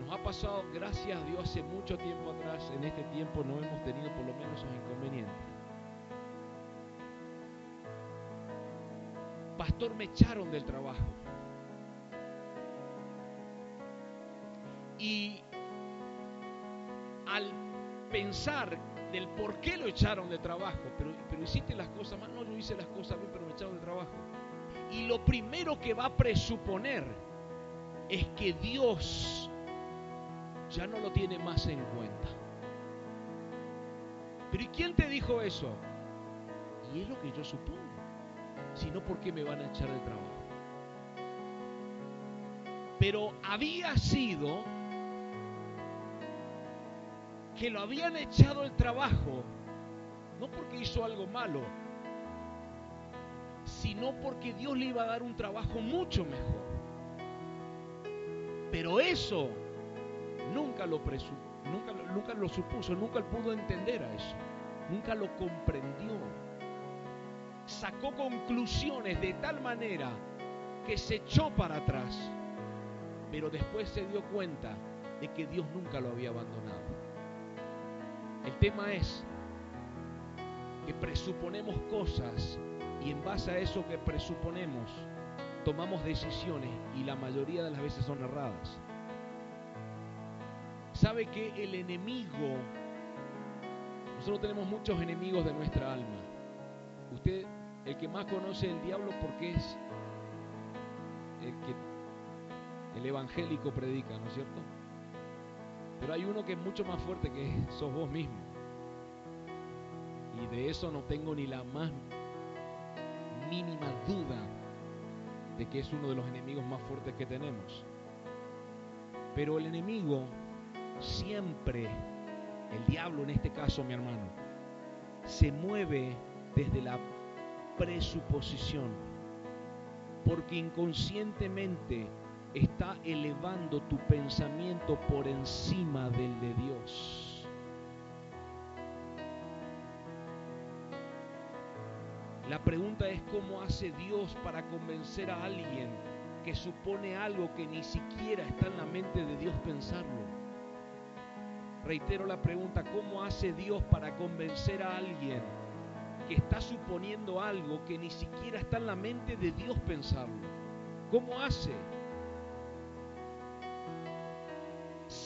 nos 0.00 0.12
ha 0.12 0.20
pasado, 0.24 0.64
gracias 0.74 1.16
a 1.16 1.24
Dios, 1.26 1.44
hace 1.44 1.62
mucho 1.62 1.96
tiempo 1.96 2.32
atrás, 2.32 2.68
en 2.74 2.82
este 2.82 3.04
tiempo 3.04 3.44
no 3.44 3.58
hemos 3.58 3.84
tenido 3.84 4.10
por 4.10 4.26
lo 4.26 4.34
menos 4.34 4.58
esos 4.58 4.74
inconvenientes. 4.74 5.34
Pastor, 9.56 9.94
me 9.94 10.04
echaron 10.04 10.50
del 10.50 10.64
trabajo. 10.64 10.98
Y 14.98 15.40
al 17.28 17.52
pensar 18.10 18.76
del 19.14 19.28
por 19.28 19.60
qué 19.60 19.76
lo 19.76 19.86
echaron 19.86 20.28
de 20.28 20.38
trabajo, 20.38 20.80
pero, 20.98 21.12
pero 21.30 21.44
hiciste 21.44 21.76
las 21.76 21.86
cosas 21.90 22.18
mal, 22.18 22.34
no, 22.34 22.42
yo 22.42 22.56
hice 22.56 22.74
las 22.74 22.86
cosas 22.86 23.16
bien, 23.18 23.30
pero 23.32 23.46
me 23.46 23.52
echaron 23.52 23.74
de 23.74 23.80
trabajo. 23.80 24.10
Y 24.90 25.06
lo 25.06 25.24
primero 25.24 25.78
que 25.78 25.94
va 25.94 26.06
a 26.06 26.16
presuponer 26.16 27.04
es 28.08 28.26
que 28.36 28.52
Dios 28.54 29.48
ya 30.68 30.88
no 30.88 30.98
lo 30.98 31.12
tiene 31.12 31.38
más 31.38 31.64
en 31.68 31.78
cuenta. 31.96 32.28
Pero 34.50 34.64
¿y 34.64 34.68
quién 34.68 34.94
te 34.94 35.06
dijo 35.06 35.40
eso? 35.40 35.68
Y 36.92 37.02
es 37.02 37.08
lo 37.08 37.20
que 37.20 37.30
yo 37.30 37.44
supongo. 37.44 37.78
Si 38.74 38.90
no, 38.90 39.00
¿por 39.00 39.18
qué 39.20 39.32
me 39.32 39.44
van 39.44 39.60
a 39.60 39.66
echar 39.66 39.88
de 39.88 39.98
trabajo? 40.00 40.24
Pero 42.98 43.32
había 43.44 43.96
sido 43.96 44.64
que 47.58 47.70
lo 47.70 47.80
habían 47.80 48.16
echado 48.16 48.64
el 48.64 48.72
trabajo, 48.72 49.44
no 50.40 50.50
porque 50.50 50.78
hizo 50.78 51.04
algo 51.04 51.26
malo, 51.26 51.60
sino 53.64 54.12
porque 54.20 54.52
Dios 54.54 54.76
le 54.76 54.86
iba 54.86 55.04
a 55.04 55.06
dar 55.06 55.22
un 55.22 55.36
trabajo 55.36 55.80
mucho 55.80 56.24
mejor. 56.24 56.64
Pero 58.72 58.98
eso 58.98 59.50
nunca 60.52 60.84
lo, 60.84 60.98
nunca, 60.98 61.92
nunca 62.12 62.34
lo 62.34 62.48
supuso, 62.48 62.94
nunca 62.94 63.22
pudo 63.22 63.52
entender 63.52 64.02
a 64.02 64.14
eso, 64.14 64.34
nunca 64.90 65.14
lo 65.14 65.34
comprendió. 65.36 66.18
Sacó 67.66 68.12
conclusiones 68.12 69.20
de 69.20 69.32
tal 69.34 69.60
manera 69.60 70.10
que 70.86 70.98
se 70.98 71.16
echó 71.16 71.50
para 71.50 71.76
atrás, 71.76 72.30
pero 73.30 73.48
después 73.48 73.88
se 73.88 74.04
dio 74.06 74.22
cuenta 74.24 74.76
de 75.20 75.28
que 75.28 75.46
Dios 75.46 75.66
nunca 75.72 76.00
lo 76.00 76.10
había 76.10 76.30
abandonado. 76.30 77.03
El 78.44 78.52
tema 78.58 78.92
es 78.92 79.24
que 80.86 80.94
presuponemos 80.94 81.76
cosas 81.90 82.58
y 83.02 83.10
en 83.10 83.24
base 83.24 83.50
a 83.50 83.58
eso 83.58 83.86
que 83.86 83.98
presuponemos 83.98 84.90
tomamos 85.64 86.04
decisiones 86.04 86.70
y 86.94 87.04
la 87.04 87.16
mayoría 87.16 87.64
de 87.64 87.70
las 87.70 87.80
veces 87.80 88.04
son 88.04 88.22
erradas. 88.22 88.78
¿Sabe 90.92 91.26
que 91.26 91.62
el 91.62 91.74
enemigo, 91.74 92.56
nosotros 94.16 94.40
tenemos 94.42 94.66
muchos 94.68 95.00
enemigos 95.00 95.44
de 95.44 95.52
nuestra 95.52 95.92
alma? 95.92 96.20
Usted, 97.12 97.44
el 97.84 97.96
que 97.96 98.08
más 98.08 98.26
conoce 98.26 98.70
el 98.70 98.80
diablo 98.82 99.10
porque 99.20 99.52
es 99.54 99.78
el 101.42 101.50
que 101.60 102.98
el 102.98 103.06
evangélico 103.06 103.72
predica, 103.72 104.16
¿no 104.18 104.26
es 104.28 104.34
cierto? 104.34 104.60
Pero 106.04 106.12
hay 106.12 106.24
uno 106.26 106.44
que 106.44 106.52
es 106.52 106.58
mucho 106.58 106.84
más 106.84 107.00
fuerte 107.00 107.30
que 107.30 107.50
sos 107.78 107.90
vos 107.90 108.10
mismo. 108.10 108.36
Y 110.38 110.54
de 110.54 110.68
eso 110.68 110.90
no 110.90 111.02
tengo 111.04 111.34
ni 111.34 111.46
la 111.46 111.64
más 111.64 111.90
mínima 113.48 113.90
duda 114.06 114.36
de 115.56 115.64
que 115.66 115.78
es 115.78 115.90
uno 115.94 116.10
de 116.10 116.16
los 116.16 116.26
enemigos 116.26 116.62
más 116.66 116.82
fuertes 116.82 117.14
que 117.14 117.24
tenemos. 117.24 117.86
Pero 119.34 119.56
el 119.56 119.64
enemigo 119.64 120.26
siempre, 121.00 121.88
el 122.70 122.84
diablo 122.86 123.22
en 123.22 123.30
este 123.30 123.50
caso, 123.50 123.82
mi 123.82 123.94
hermano, 123.94 124.28
se 125.24 125.50
mueve 125.52 126.14
desde 126.54 126.82
la 126.82 126.98
presuposición. 127.78 128.90
Porque 130.26 130.56
inconscientemente 130.56 132.06
está 132.54 132.96
elevando 133.04 133.82
tu 133.82 133.96
pensamiento 134.06 134.98
por 135.08 135.26
encima 135.26 136.08
del 136.10 136.40
de 136.40 136.54
Dios. 136.54 137.46
La 142.48 142.62
pregunta 142.62 143.08
es 143.08 143.20
cómo 143.32 143.62
hace 143.62 143.90
Dios 143.92 144.36
para 144.44 144.64
convencer 144.68 145.30
a 145.30 145.44
alguien 145.44 145.88
que 146.44 146.54
supone 146.54 147.16
algo 147.16 147.52
que 147.54 147.66
ni 147.66 147.82
siquiera 147.82 148.44
está 148.44 148.66
en 148.66 148.76
la 148.76 148.84
mente 148.84 149.24
de 149.24 149.36
Dios 149.38 149.54
pensarlo. 149.64 150.22
Reitero 151.84 152.26
la 152.26 152.40
pregunta, 152.40 152.84
¿cómo 152.84 153.22
hace 153.22 153.52
Dios 153.54 153.82
para 153.84 154.14
convencer 154.16 154.82
a 154.82 154.98
alguien 154.98 155.42
que 156.28 156.34
está 156.34 156.60
suponiendo 156.60 157.40
algo 157.40 157.82
que 157.84 157.98
ni 157.98 158.10
siquiera 158.10 158.60
está 158.60 158.76
en 158.76 158.86
la 158.86 158.96
mente 158.96 159.36
de 159.36 159.50
Dios 159.52 159.78
pensarlo? 159.86 160.46
¿Cómo 161.10 161.40
hace? 161.40 161.72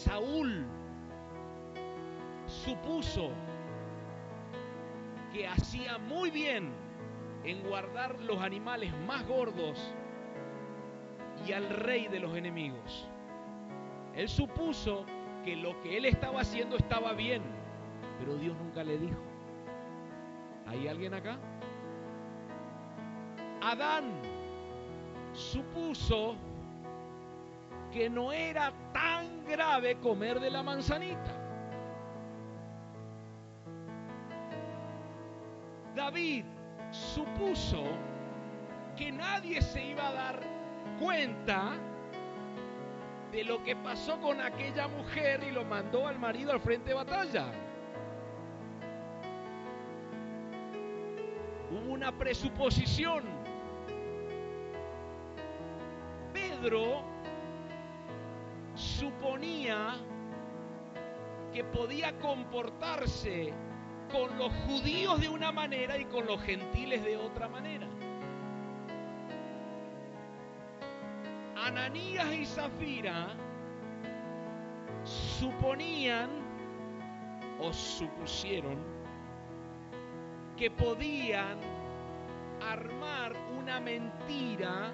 Saúl 0.09 0.65
supuso 2.47 3.31
que 5.35 5.47
hacía 5.47 5.99
muy 5.99 6.31
bien 6.31 6.73
en 7.45 7.63
guardar 7.63 8.19
los 8.21 8.41
animales 8.41 8.91
más 9.07 9.29
gordos 9.29 9.95
y 11.47 11.53
al 11.53 11.69
rey 11.69 12.09
de 12.09 12.21
los 12.21 12.35
enemigos. 12.35 13.07
Él 14.15 14.31
supuso 14.31 15.05
que 15.45 15.57
lo 15.57 15.79
que 15.83 15.99
él 15.99 16.07
estaba 16.07 16.41
haciendo 16.41 16.79
estaba 16.79 17.13
bien, 17.13 17.43
pero 18.19 18.35
Dios 18.37 18.57
nunca 18.57 18.83
le 18.85 18.97
dijo. 18.97 19.21
¿Hay 20.67 20.89
alguien 20.89 21.13
acá? 21.13 21.39
Adán 23.61 24.23
supuso 25.35 26.35
que 27.93 28.11
no 28.11 28.33
era 28.33 28.73
tan 28.93 29.45
grave 29.47 29.97
comer 29.97 30.41
de 30.41 30.51
la 30.51 30.63
manzanita. 30.63 31.35
David 35.95 36.45
supuso 36.91 37.85
que 38.97 39.11
nadie 39.11 39.61
se 39.63 39.85
iba 39.85 40.09
a 40.09 40.13
dar 40.13 40.41
cuenta 41.01 41.73
de 43.33 43.45
lo 43.45 43.63
que 43.63 43.77
pasó 43.77 44.21
con 44.21 44.41
aquella 44.41 44.89
mujer 44.89 45.45
y 45.45 45.51
lo 45.51 45.65
mandó 45.65 46.07
al 46.07 46.19
marido 46.19 46.53
al 46.53 46.61
frente 46.61 46.91
de 46.91 46.95
batalla. 46.95 47.53
Hubo 51.71 51.93
una 51.93 52.17
presuposición. 52.17 53.25
Pedro 56.33 57.03
suponía 58.79 59.97
que 61.53 61.65
podía 61.65 62.17
comportarse 62.19 63.53
con 64.13 64.39
los 64.39 64.53
judíos 64.67 65.21
de 65.21 65.29
una 65.29 65.51
manera 65.51 65.99
y 65.99 66.05
con 66.05 66.27
los 66.27 66.41
gentiles 66.43 67.05
de 67.05 67.17
otra 67.17 67.49
manera. 67.49 67.89
Ananías 71.57 72.33
y 72.33 72.47
Zafira 72.47 73.29
suponían 75.05 76.31
o 77.61 77.73
supusieron 77.73 78.79
que 80.57 80.71
podían 80.71 81.59
armar 82.63 83.35
una 83.59 83.81
mentira 83.81 84.93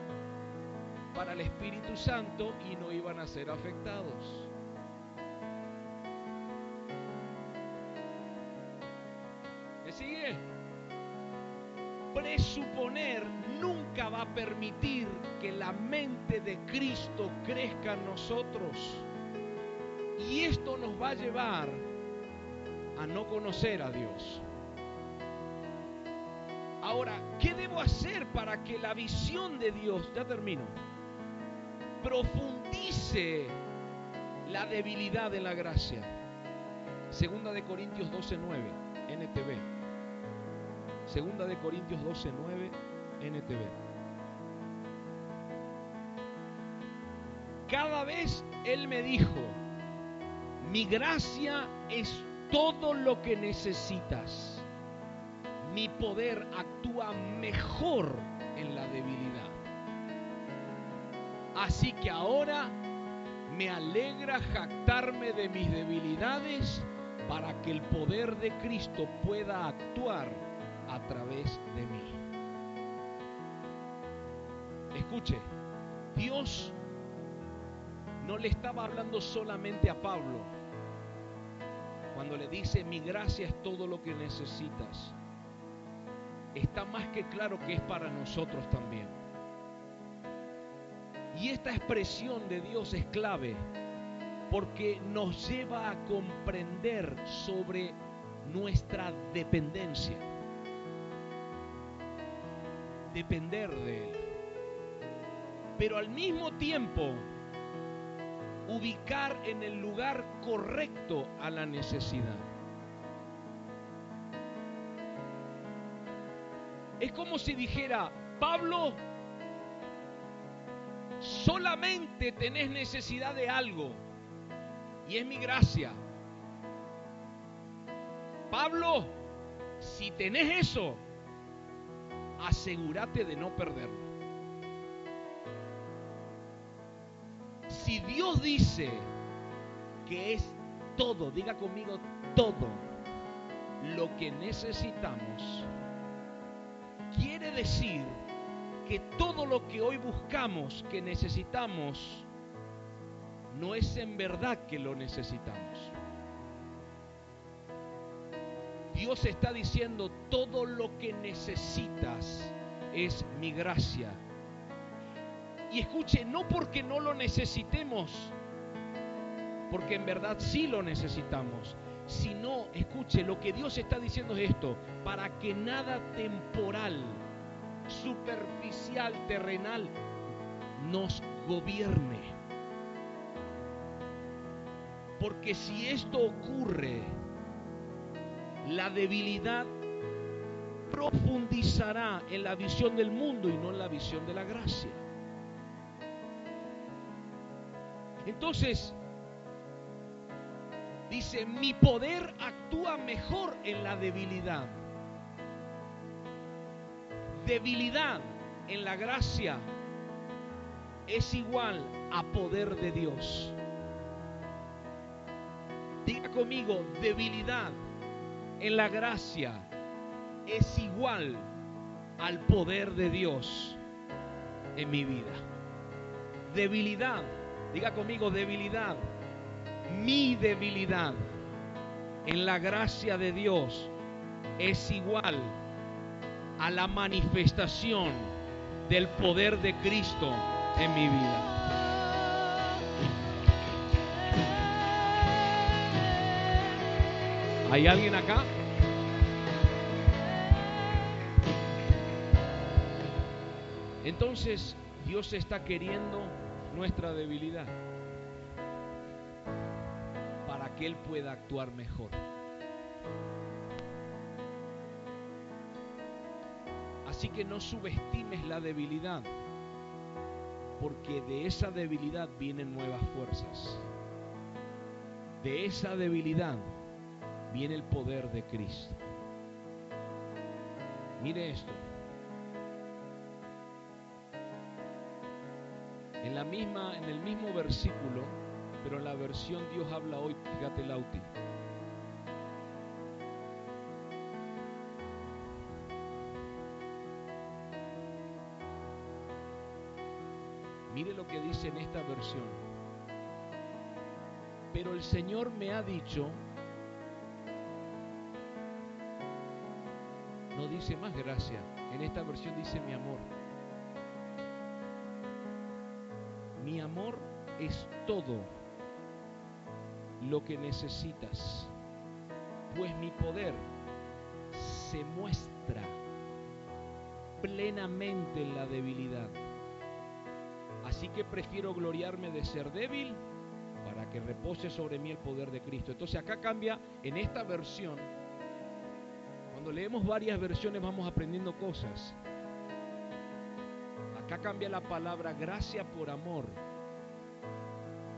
para 1.14 1.32
el 1.32 1.40
Espíritu 1.40 1.96
Santo 1.96 2.54
y 2.70 2.76
no 2.76 2.90
iban 2.90 3.20
a 3.20 3.26
ser 3.26 3.50
afectados. 3.50 4.48
¿Me 9.84 9.92
sigue? 9.92 10.36
Presuponer 12.14 13.24
nunca 13.60 14.08
va 14.08 14.22
a 14.22 14.34
permitir 14.34 15.06
que 15.40 15.52
la 15.52 15.72
mente 15.72 16.40
de 16.40 16.58
Cristo 16.66 17.30
crezca 17.44 17.94
en 17.94 18.04
nosotros. 18.06 18.98
Y 20.18 20.44
esto 20.44 20.76
nos 20.76 21.00
va 21.00 21.10
a 21.10 21.14
llevar 21.14 21.68
a 22.98 23.06
no 23.06 23.26
conocer 23.26 23.82
a 23.82 23.90
Dios. 23.90 24.40
Ahora, 26.82 27.18
¿qué 27.40 27.54
debo 27.54 27.80
hacer 27.80 28.26
para 28.28 28.62
que 28.62 28.78
la 28.78 28.94
visión 28.94 29.58
de 29.58 29.72
Dios, 29.72 30.12
ya 30.14 30.24
termino, 30.24 30.62
profundice 32.04 33.46
la 34.48 34.66
debilidad 34.66 35.32
de 35.32 35.40
la 35.40 35.54
gracia? 35.54 36.00
Segunda 37.10 37.50
de 37.50 37.64
Corintios 37.64 38.08
12:9, 38.12 38.70
NTV. 39.08 39.58
Segunda 41.06 41.46
de 41.46 41.56
Corintios 41.58 42.00
12:9, 42.02 42.70
NTV. 43.20 43.68
Cada 47.68 48.04
vez 48.04 48.44
Él 48.64 48.86
me 48.86 49.02
dijo, 49.02 49.40
mi 50.70 50.84
gracia 50.84 51.66
es 51.88 52.22
todo 52.52 52.94
lo 52.94 53.20
que 53.22 53.36
necesitas 53.36 54.54
mi 55.74 55.88
poder 55.88 56.46
actúa 56.56 57.12
mejor 57.40 58.16
en 58.56 58.76
la 58.76 58.86
debilidad. 58.86 59.53
Así 61.56 61.92
que 61.92 62.10
ahora 62.10 62.68
me 63.56 63.70
alegra 63.70 64.40
jactarme 64.40 65.32
de 65.32 65.48
mis 65.48 65.70
debilidades 65.70 66.84
para 67.28 67.60
que 67.62 67.70
el 67.70 67.82
poder 67.82 68.36
de 68.36 68.50
Cristo 68.58 69.08
pueda 69.24 69.68
actuar 69.68 70.28
a 70.88 70.98
través 71.06 71.60
de 71.74 71.86
mí. 71.86 72.02
Escuche, 74.96 75.38
Dios 76.16 76.72
no 78.26 78.38
le 78.38 78.48
estaba 78.48 78.84
hablando 78.84 79.20
solamente 79.20 79.90
a 79.90 80.00
Pablo 80.00 80.40
cuando 82.14 82.36
le 82.36 82.48
dice, 82.48 82.84
mi 82.84 83.00
gracia 83.00 83.46
es 83.46 83.62
todo 83.62 83.86
lo 83.86 84.00
que 84.02 84.14
necesitas 84.14 85.14
está 86.54 86.84
más 86.84 87.06
que 87.08 87.24
claro 87.28 87.58
que 87.60 87.74
es 87.74 87.80
para 87.82 88.10
nosotros 88.10 88.68
también. 88.70 89.23
Y 91.38 91.48
esta 91.48 91.70
expresión 91.70 92.48
de 92.48 92.60
Dios 92.60 92.94
es 92.94 93.04
clave 93.06 93.56
porque 94.50 95.00
nos 95.12 95.48
lleva 95.48 95.90
a 95.90 96.04
comprender 96.04 97.14
sobre 97.26 97.92
nuestra 98.52 99.12
dependencia. 99.32 100.16
Depender 103.12 103.74
de 103.74 104.08
Él. 104.08 104.16
Pero 105.78 105.98
al 105.98 106.08
mismo 106.08 106.52
tiempo, 106.52 107.14
ubicar 108.68 109.36
en 109.44 109.62
el 109.62 109.80
lugar 109.80 110.24
correcto 110.40 111.26
a 111.40 111.50
la 111.50 111.66
necesidad. 111.66 112.38
Es 117.00 117.12
como 117.12 117.38
si 117.38 117.54
dijera, 117.54 118.10
Pablo, 118.38 118.94
solamente 121.44 122.32
tenés 122.32 122.70
necesidad 122.70 123.34
de 123.34 123.48
algo 123.48 123.90
y 125.08 125.18
es 125.18 125.26
mi 125.26 125.36
gracia. 125.36 125.92
Pablo, 128.50 129.04
si 129.78 130.10
tenés 130.12 130.68
eso, 130.68 130.94
asegúrate 132.40 133.24
de 133.24 133.36
no 133.36 133.54
perderlo. 133.54 134.04
Si 137.68 138.00
Dios 138.00 138.40
dice 138.40 138.88
que 140.08 140.34
es 140.34 140.50
todo, 140.96 141.30
diga 141.30 141.54
conmigo 141.54 141.98
todo 142.34 142.68
lo 143.96 144.14
que 144.16 144.30
necesitamos, 144.30 145.64
quiere 147.16 147.50
decir 147.50 148.02
que 148.86 149.00
todo 149.18 149.46
lo 149.46 149.66
que 149.68 149.80
hoy 149.80 149.96
buscamos, 149.96 150.84
que 150.90 151.00
necesitamos, 151.00 152.24
no 153.58 153.74
es 153.74 153.96
en 153.96 154.16
verdad 154.16 154.66
que 154.66 154.78
lo 154.78 154.94
necesitamos. 154.94 155.92
Dios 158.94 159.24
está 159.24 159.52
diciendo, 159.52 160.10
todo 160.30 160.64
lo 160.64 160.96
que 160.98 161.12
necesitas 161.12 162.52
es 162.94 163.24
mi 163.40 163.52
gracia. 163.52 164.12
Y 165.72 165.80
escuche, 165.80 166.24
no 166.24 166.46
porque 166.46 166.82
no 166.82 167.00
lo 167.00 167.14
necesitemos, 167.14 168.32
porque 169.70 169.96
en 169.96 170.06
verdad 170.06 170.36
sí 170.38 170.68
lo 170.68 170.82
necesitamos, 170.82 171.76
sino, 172.06 172.66
escuche, 172.72 173.24
lo 173.24 173.40
que 173.40 173.52
Dios 173.52 173.76
está 173.76 173.98
diciendo 173.98 174.36
es 174.36 174.50
esto, 174.50 174.76
para 175.04 175.36
que 175.40 175.52
nada 175.54 176.00
temporal, 176.12 177.02
superficial, 177.88 179.12
terrenal, 179.26 179.88
nos 180.90 181.22
gobierne. 181.46 182.20
Porque 185.20 185.54
si 185.54 185.88
esto 185.88 186.18
ocurre, 186.18 187.02
la 188.68 188.90
debilidad 188.90 189.66
profundizará 190.90 192.22
en 192.30 192.44
la 192.44 192.54
visión 192.54 192.96
del 192.96 193.10
mundo 193.10 193.48
y 193.48 193.56
no 193.56 193.70
en 193.70 193.78
la 193.78 193.88
visión 193.88 194.26
de 194.26 194.34
la 194.34 194.44
gracia. 194.44 194.90
Entonces, 198.26 198.94
Dice, 201.14 201.46
mi 201.46 201.74
poder 201.74 202.34
actúa 202.40 202.96
mejor 202.96 203.56
en 203.62 203.84
la 203.84 203.94
debilidad. 203.94 204.66
Debilidad 207.46 208.20
en 208.68 208.84
la 208.84 208.96
gracia 208.96 209.58
es 211.06 211.34
igual 211.34 211.82
a 212.12 212.22
poder 212.22 212.74
de 212.76 212.92
Dios. 212.92 213.52
Diga 216.06 216.30
conmigo, 216.30 216.84
debilidad 217.00 217.70
en 218.60 218.76
la 218.76 218.88
gracia 218.88 219.52
es 220.46 220.78
igual 220.78 221.36
al 222.18 222.40
poder 222.40 222.92
de 222.92 223.10
Dios 223.10 223.76
en 224.76 224.90
mi 224.90 225.04
vida. 225.04 225.32
Debilidad, 226.54 227.22
diga 227.72 227.92
conmigo, 227.94 228.30
debilidad 228.30 228.96
mi 229.90 230.34
debilidad 230.36 231.14
en 232.26 232.46
la 232.46 232.58
gracia 232.58 233.18
de 233.18 233.32
Dios 233.32 233.90
es 234.58 234.90
igual 234.90 235.36
a 236.58 236.70
la 236.70 236.86
manifestación 236.86 238.12
del 238.88 239.08
poder 239.08 239.58
de 239.60 239.74
Cristo 239.76 240.34
en 240.78 240.94
mi 240.94 241.08
vida. 241.08 241.50
¿Hay 247.70 247.86
alguien 247.86 248.14
acá? 248.14 248.44
Entonces 254.04 254.76
Dios 255.06 255.32
está 255.32 255.64
queriendo 255.64 256.20
nuestra 256.74 257.12
debilidad 257.12 257.66
que 260.76 260.86
Él 260.86 260.96
pueda 260.96 261.32
actuar 261.32 261.72
mejor. 261.72 262.10
Así 267.14 267.28
que 267.28 267.44
no 267.44 267.60
subestimes 267.60 268.44
la 268.46 268.60
debilidad, 268.60 269.22
porque 270.80 271.20
de 271.20 271.46
esa 271.46 271.70
debilidad 271.70 272.28
vienen 272.40 272.74
nuevas 272.74 273.00
fuerzas. 273.14 273.78
De 275.44 275.64
esa 275.64 275.94
debilidad 275.94 276.56
viene 277.52 277.76
el 277.76 277.84
poder 277.84 278.32
de 278.32 278.42
Cristo. 278.42 278.92
Mire 281.22 281.50
esto. 281.50 281.72
En 286.24 286.34
la 286.34 286.42
misma, 286.42 286.98
en 286.98 287.04
el 287.04 287.20
mismo 287.20 287.54
versículo, 287.54 288.24
pero 288.82 288.96
en 288.96 289.04
la 289.04 289.14
versión 289.14 289.62
Dios 289.72 289.90
habla 289.92 290.18
hoy, 290.18 290.34
fíjate 290.58 290.84
Lauti. 290.84 291.20
Mire 301.04 301.16
lo 301.16 301.26
que 301.26 301.38
dice 301.38 301.68
en 301.68 301.76
esta 301.76 302.02
versión. 302.02 302.46
Pero 304.72 304.94
el 304.94 305.02
Señor 305.02 305.50
me 305.50 305.70
ha 305.70 305.82
dicho, 305.82 306.30
no 310.56 310.66
dice 310.66 310.96
más 310.96 311.14
gracia, 311.14 311.60
en 311.92 312.00
esta 312.00 312.22
versión 312.22 312.56
dice 312.56 312.80
mi 312.80 312.94
amor. 312.94 313.18
Mi 316.64 316.80
amor 316.80 317.18
es 317.60 317.86
todo 318.06 318.40
lo 320.22 320.42
que 320.42 320.56
necesitas, 320.56 321.68
pues 322.74 322.96
mi 322.96 323.10
poder 323.10 323.52
se 324.90 325.04
muestra 325.04 325.82
plenamente 327.42 328.40
en 328.40 328.54
la 328.54 328.64
debilidad. 328.64 329.43
Así 330.94 331.08
que 331.08 331.24
prefiero 331.24 331.74
gloriarme 331.74 332.30
de 332.30 332.44
ser 332.44 332.70
débil 332.70 333.12
para 333.84 334.08
que 334.10 334.20
repose 334.20 334.70
sobre 334.70 334.96
mí 334.96 335.10
el 335.10 335.18
poder 335.18 335.50
de 335.50 335.60
Cristo. 335.60 335.90
Entonces 335.90 336.14
acá 336.20 336.40
cambia 336.40 336.78
en 337.02 337.16
esta 337.16 337.42
versión. 337.42 337.98
Cuando 339.52 339.72
leemos 339.72 340.06
varias 340.06 340.38
versiones 340.38 340.80
vamos 340.80 341.04
aprendiendo 341.08 341.52
cosas. 341.58 342.14
Acá 344.24 344.38
cambia 344.38 344.68
la 344.68 344.80
palabra 344.82 345.32
gracia 345.32 345.82
por 345.82 346.08
amor. 346.10 346.44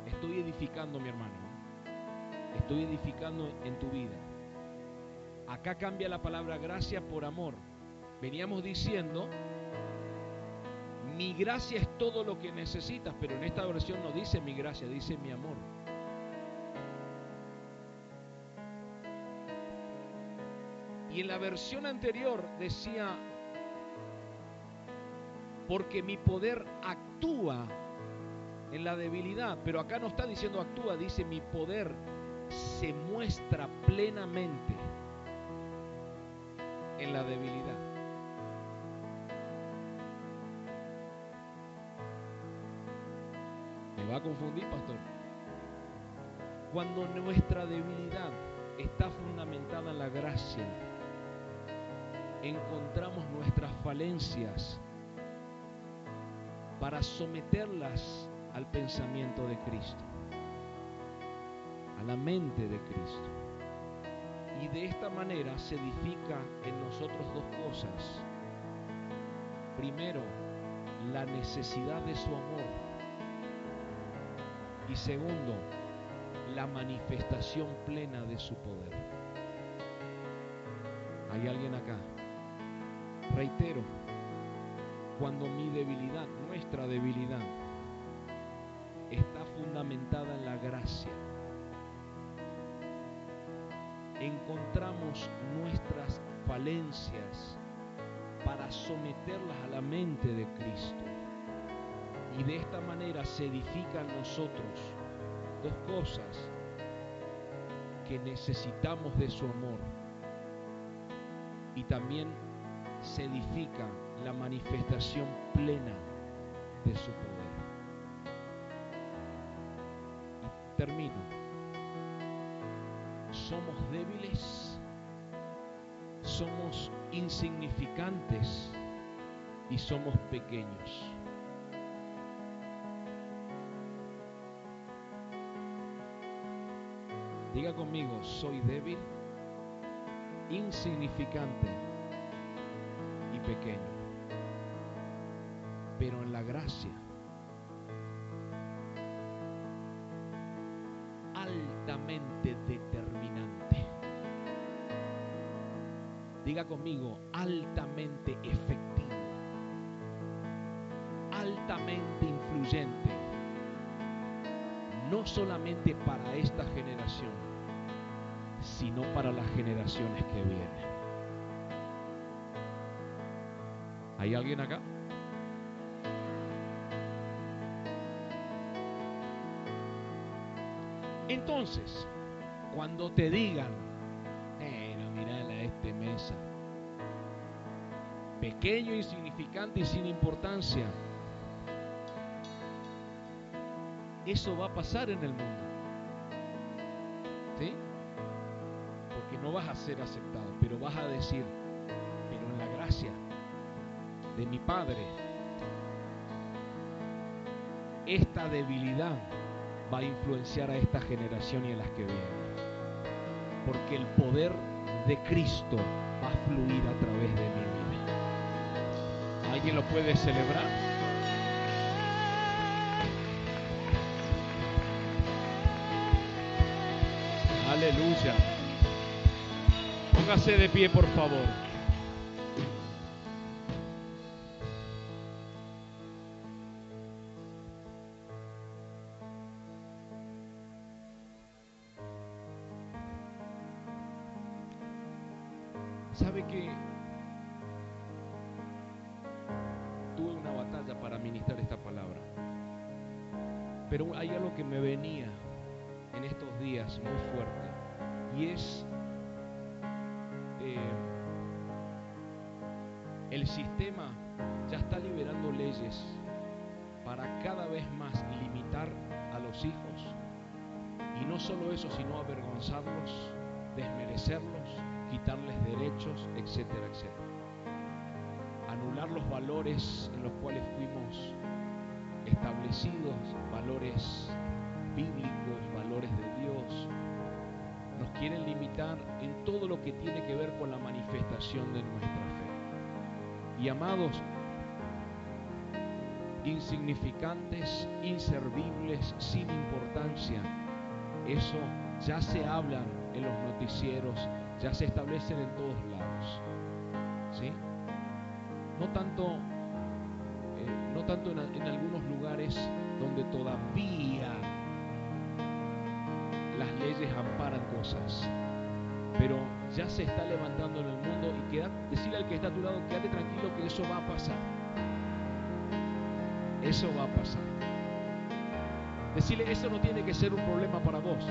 Estoy 0.05 0.41
edificando, 0.41 1.01
mi 1.01 1.09
hermano. 1.09 1.35
Estoy 2.59 2.83
edificando 2.85 3.49
en 3.65 3.79
tu 3.79 3.89
vida. 3.89 4.19
Acá 5.49 5.77
cambia 5.77 6.11
la 6.11 6.21
palabra 6.21 6.59
gracia 6.59 7.01
por 7.01 7.25
amor. 7.25 7.55
Veníamos 8.21 8.63
diciendo 8.63 9.31
mi 11.17 11.33
gracia 11.33 11.81
es 11.81 11.99
todo 11.99 12.23
lo 12.23 12.39
que 12.39 12.53
necesitas, 12.53 13.15
pero 13.21 13.35
en 13.35 13.45
esta 13.45 13.65
versión 13.65 14.03
no 14.03 14.13
dice 14.13 14.41
mi 14.41 14.55
gracia, 14.55 14.87
dice 14.87 15.17
mi 15.17 15.31
amor. 15.31 15.57
Y 21.11 21.23
en 21.23 21.29
la 21.29 21.39
versión 21.39 21.87
anterior 21.87 22.47
decía, 22.59 23.17
porque 25.67 26.03
mi 26.03 26.19
poder 26.19 26.63
actúa 26.83 27.67
en 28.73 28.85
la 28.85 28.95
debilidad, 28.95 29.57
pero 29.65 29.81
acá 29.81 29.99
no 29.99 30.09
está 30.09 30.27
diciendo 30.27 30.61
actúa, 30.61 30.97
dice 30.97 31.25
mi 31.25 31.41
poder 31.41 31.95
se 32.49 32.93
muestra 32.93 33.69
plenamente 33.87 34.75
en 36.99 37.13
la 37.15 37.23
debilidad. 37.23 37.96
Va 44.11 44.17
a 44.17 44.23
confundir, 44.23 44.65
pastor. 44.71 44.97
Cuando 46.73 47.07
nuestra 47.21 47.67
debilidad 47.67 48.31
está 48.79 49.11
fundamentada 49.11 49.91
en 49.91 49.99
la 49.99 50.09
gracia, 50.09 50.65
encontramos 52.43 53.25
nuestras 53.31 53.73
falencias 53.83 54.79
para 56.81 57.03
someterlas 57.03 58.29
al 58.55 58.67
pensamiento 58.71 59.47
de 59.47 59.59
Cristo, 59.61 60.05
a 61.99 62.03
la 62.03 62.17
mente 62.17 62.69
de 62.69 62.79
Cristo. 62.81 63.29
Y 64.63 64.69
de 64.69 64.87
esta 64.87 65.11
manera 65.11 65.59
se 65.59 65.75
edifica 65.75 66.39
en 66.65 66.81
nosotros 66.81 67.27
dos 67.35 67.45
cosas. 67.67 68.23
Primero, 69.77 70.23
la 71.13 71.27
necesidad 71.27 72.01
de 72.03 72.15
su 72.15 72.29
amor 72.29 72.86
y 74.89 74.95
segundo, 74.95 75.55
la 76.55 76.67
manifestación 76.67 77.67
plena 77.85 78.23
de 78.23 78.39
su 78.39 78.55
poder. 78.57 78.93
¿Hay 81.33 81.49
alguien 81.49 81.75
acá? 81.75 81.97
Reitero, 83.35 83.83
cuando 85.19 85.47
mi 85.47 85.71
debilidad, 85.71 86.27
nuestra 86.49 86.87
debilidad, 86.87 87.41
está 89.11 89.45
fundamentada 89.57 90.35
en 90.35 90.45
la 90.45 90.57
gracia, 90.57 91.13
encontramos 94.21 95.29
nuestras 95.61 96.21
falencias 96.47 97.59
para 98.45 98.71
someterlas 98.71 99.57
a 99.65 99.69
la 99.69 99.81
mente 99.81 100.29
de 100.29 100.47
Cristo 100.55 101.16
y 102.39 102.43
de 102.43 102.57
esta 102.57 102.81
manera 102.81 103.25
se 103.25 103.47
edifican 103.47 104.07
nosotros 104.19 104.81
dos 105.63 105.73
cosas 105.87 106.51
que 108.07 108.19
necesitamos 108.19 109.17
de 109.19 109.29
su 109.29 109.47
amor 109.47 109.79
y 111.75 111.83
también 111.85 112.29
se 113.03 113.25
edifica 113.25 113.87
la 114.25 114.33
manifestación 114.33 115.27
plena 115.55 115.95
de 116.85 116.95
su 116.95 117.11
poder. 117.11 117.57
Y 120.45 120.77
termino. 120.77 121.15
Somos 123.33 123.91
débiles, 123.91 124.79
somos 126.23 126.91
insignificantes 127.13 128.71
y 129.69 129.79
somos 129.79 130.17
pequeños. 130.31 131.16
Diga 137.57 137.73
conmigo, 137.73 138.23
soy 138.23 138.61
débil, 138.61 138.99
insignificante 140.51 141.69
y 143.33 143.39
pequeño. 143.41 143.81
Pero 145.99 146.23
en 146.23 146.35
la 146.35 146.43
gracia, 146.43 146.91
altamente 151.35 152.55
determinante. 152.69 153.87
Diga 156.45 156.67
conmigo, 156.67 157.19
altamente 157.33 158.37
efectivo, 158.43 159.17
altamente 161.33 162.27
influyente 162.27 163.16
no 165.11 165.25
solamente 165.27 165.95
para 166.07 166.35
esta 166.35 166.65
generación, 166.75 167.33
sino 168.61 169.03
para 169.15 169.33
las 169.33 169.47
generaciones 169.55 170.25
que 170.25 170.43
vienen. 170.43 170.87
¿Hay 174.19 174.35
alguien 174.35 174.61
acá? 174.61 174.81
Entonces, 181.29 182.07
cuando 182.75 183.11
te 183.13 183.31
digan, 183.31 183.71
pero 184.59 185.11
mira 185.11 185.35
a 185.35 185.63
este 185.63 185.93
mesa, 185.93 186.35
pequeño, 188.41 188.95
insignificante 188.95 189.81
y 189.81 189.85
sin 189.85 190.07
importancia, 190.07 190.87
eso 194.33 194.57
va 194.57 194.67
a 194.67 194.75
pasar 194.75 195.09
en 195.11 195.23
el 195.23 195.31
mundo. 195.31 195.65
¿Sí? 197.59 197.73
Porque 199.15 199.39
no 199.43 199.53
vas 199.53 199.69
a 199.69 199.75
ser 199.75 200.01
aceptado, 200.03 200.53
pero 200.61 200.79
vas 200.79 200.97
a 200.97 201.07
decir, 201.07 201.45
pero 202.29 202.47
en 202.53 202.59
la 202.59 202.77
gracia 202.77 203.11
de 204.37 204.47
mi 204.47 204.59
Padre, 204.59 205.07
esta 208.07 208.49
debilidad 208.49 209.17
va 209.93 209.99
a 209.99 210.03
influenciar 210.03 210.71
a 210.71 210.77
esta 210.77 211.01
generación 211.01 211.65
y 211.65 211.73
a 211.73 211.77
las 211.77 211.89
que 211.91 212.05
vienen. 212.05 212.57
Porque 213.65 213.97
el 213.97 214.07
poder 214.07 214.53
de 215.07 215.17
Cristo 215.23 215.77
va 216.23 216.29
a 216.29 216.47
fluir 216.47 216.83
a 216.83 216.99
través 216.99 217.35
de 217.35 217.43
mi 217.43 217.97
vida. 217.97 219.53
¿Alguien 219.53 219.77
lo 219.77 219.83
puede 219.83 220.15
celebrar? 220.17 220.86
Aleluya. 227.77 228.35
Póngase 230.15 230.57
de 230.57 230.67
pie, 230.71 230.89
por 230.89 231.05
favor. 231.09 231.66
El 263.37 263.47
sistema 263.47 264.09
ya 264.71 264.79
está 264.79 264.99
liberando 264.99 265.53
leyes 265.53 266.03
para 267.05 267.39
cada 267.43 267.67
vez 267.67 267.85
más 267.93 268.25
limitar 268.41 268.89
a 269.35 269.39
los 269.39 269.63
hijos 269.63 270.15
y 271.21 271.27
no 271.27 271.39
solo 271.39 271.71
eso, 271.71 271.91
sino 271.91 272.17
avergonzarlos, 272.17 273.31
desmerecerlos, 273.77 274.67
quitarles 275.11 275.55
derechos, 275.67 276.27
etcétera, 276.37 276.87
etcétera. 276.87 277.27
Anular 278.71 279.11
los 279.11 279.29
valores 279.29 280.11
en 280.15 280.23
los 280.23 280.33
cuales 280.41 280.63
fuimos 280.75 281.35
establecidos, 282.25 283.17
valores 283.53 284.31
bíblicos, 284.97 285.75
valores 285.75 286.11
de 286.11 286.41
Dios. 286.41 286.89
Nos 288.01 288.11
quieren 288.19 288.47
limitar 288.47 288.97
en 289.21 289.45
todo 289.45 289.69
lo 289.69 289.83
que 289.83 289.93
tiene 289.93 290.25
que 290.25 290.35
ver 290.35 290.57
con 290.59 290.71
la 290.71 290.79
manifestación 290.79 291.75
de 291.75 291.83
nuestra. 291.83 292.26
Y 293.59 293.69
amados, 293.69 294.23
insignificantes, 296.45 297.89
inservibles, 298.03 299.15
sin 299.19 299.49
importancia, 299.51 300.41
eso 301.27 301.59
ya 302.07 302.21
se 302.21 302.45
hablan 302.45 302.85
en 303.15 303.23
los 303.23 303.33
noticieros, 303.45 304.29
ya 304.61 304.73
se 304.73 304.85
establecen 304.85 305.39
en 305.39 305.55
todos 305.57 305.85
lados. 305.91 306.41
¿Sí? 307.33 307.53
No 308.79 308.89
tanto, 308.91 309.37
eh, 310.59 310.93
no 310.95 311.05
tanto 311.05 311.31
en, 311.31 311.39
en 311.39 311.63
algunos 311.63 312.05
lugares 312.05 312.57
donde 313.01 313.25
todavía 313.25 314.33
las 316.59 316.73
leyes 316.81 317.13
amparan 317.15 317.61
cosas, 317.75 318.29
pero 319.19 319.39
ya 319.77 319.89
se 319.91 320.05
está 320.05 320.25
levantando 320.25 320.81
en 320.81 320.87
el 320.87 320.97
mundo 320.97 321.35
y 321.37 321.53
queda, 321.53 321.69
decirle 321.91 322.17
al 322.17 322.27
que 322.27 322.37
está 322.37 322.49
a 322.49 322.51
tu 322.51 322.63
lado, 322.63 322.81
quédate 322.89 323.09
tranquilo 323.11 323.55
que 323.57 323.67
eso 323.67 323.83
va 323.83 323.99
a 323.99 324.07
pasar. 324.07 324.37
Eso 326.63 326.89
va 326.97 327.05
a 327.05 327.07
pasar. 327.09 327.43
Decirle, 329.15 329.51
eso 329.53 329.69
no 329.69 329.79
tiene 329.81 330.03
que 330.03 330.15
ser 330.15 330.33
un 330.33 330.43
problema 330.47 330.81
para 330.81 330.99
vos. 330.99 331.23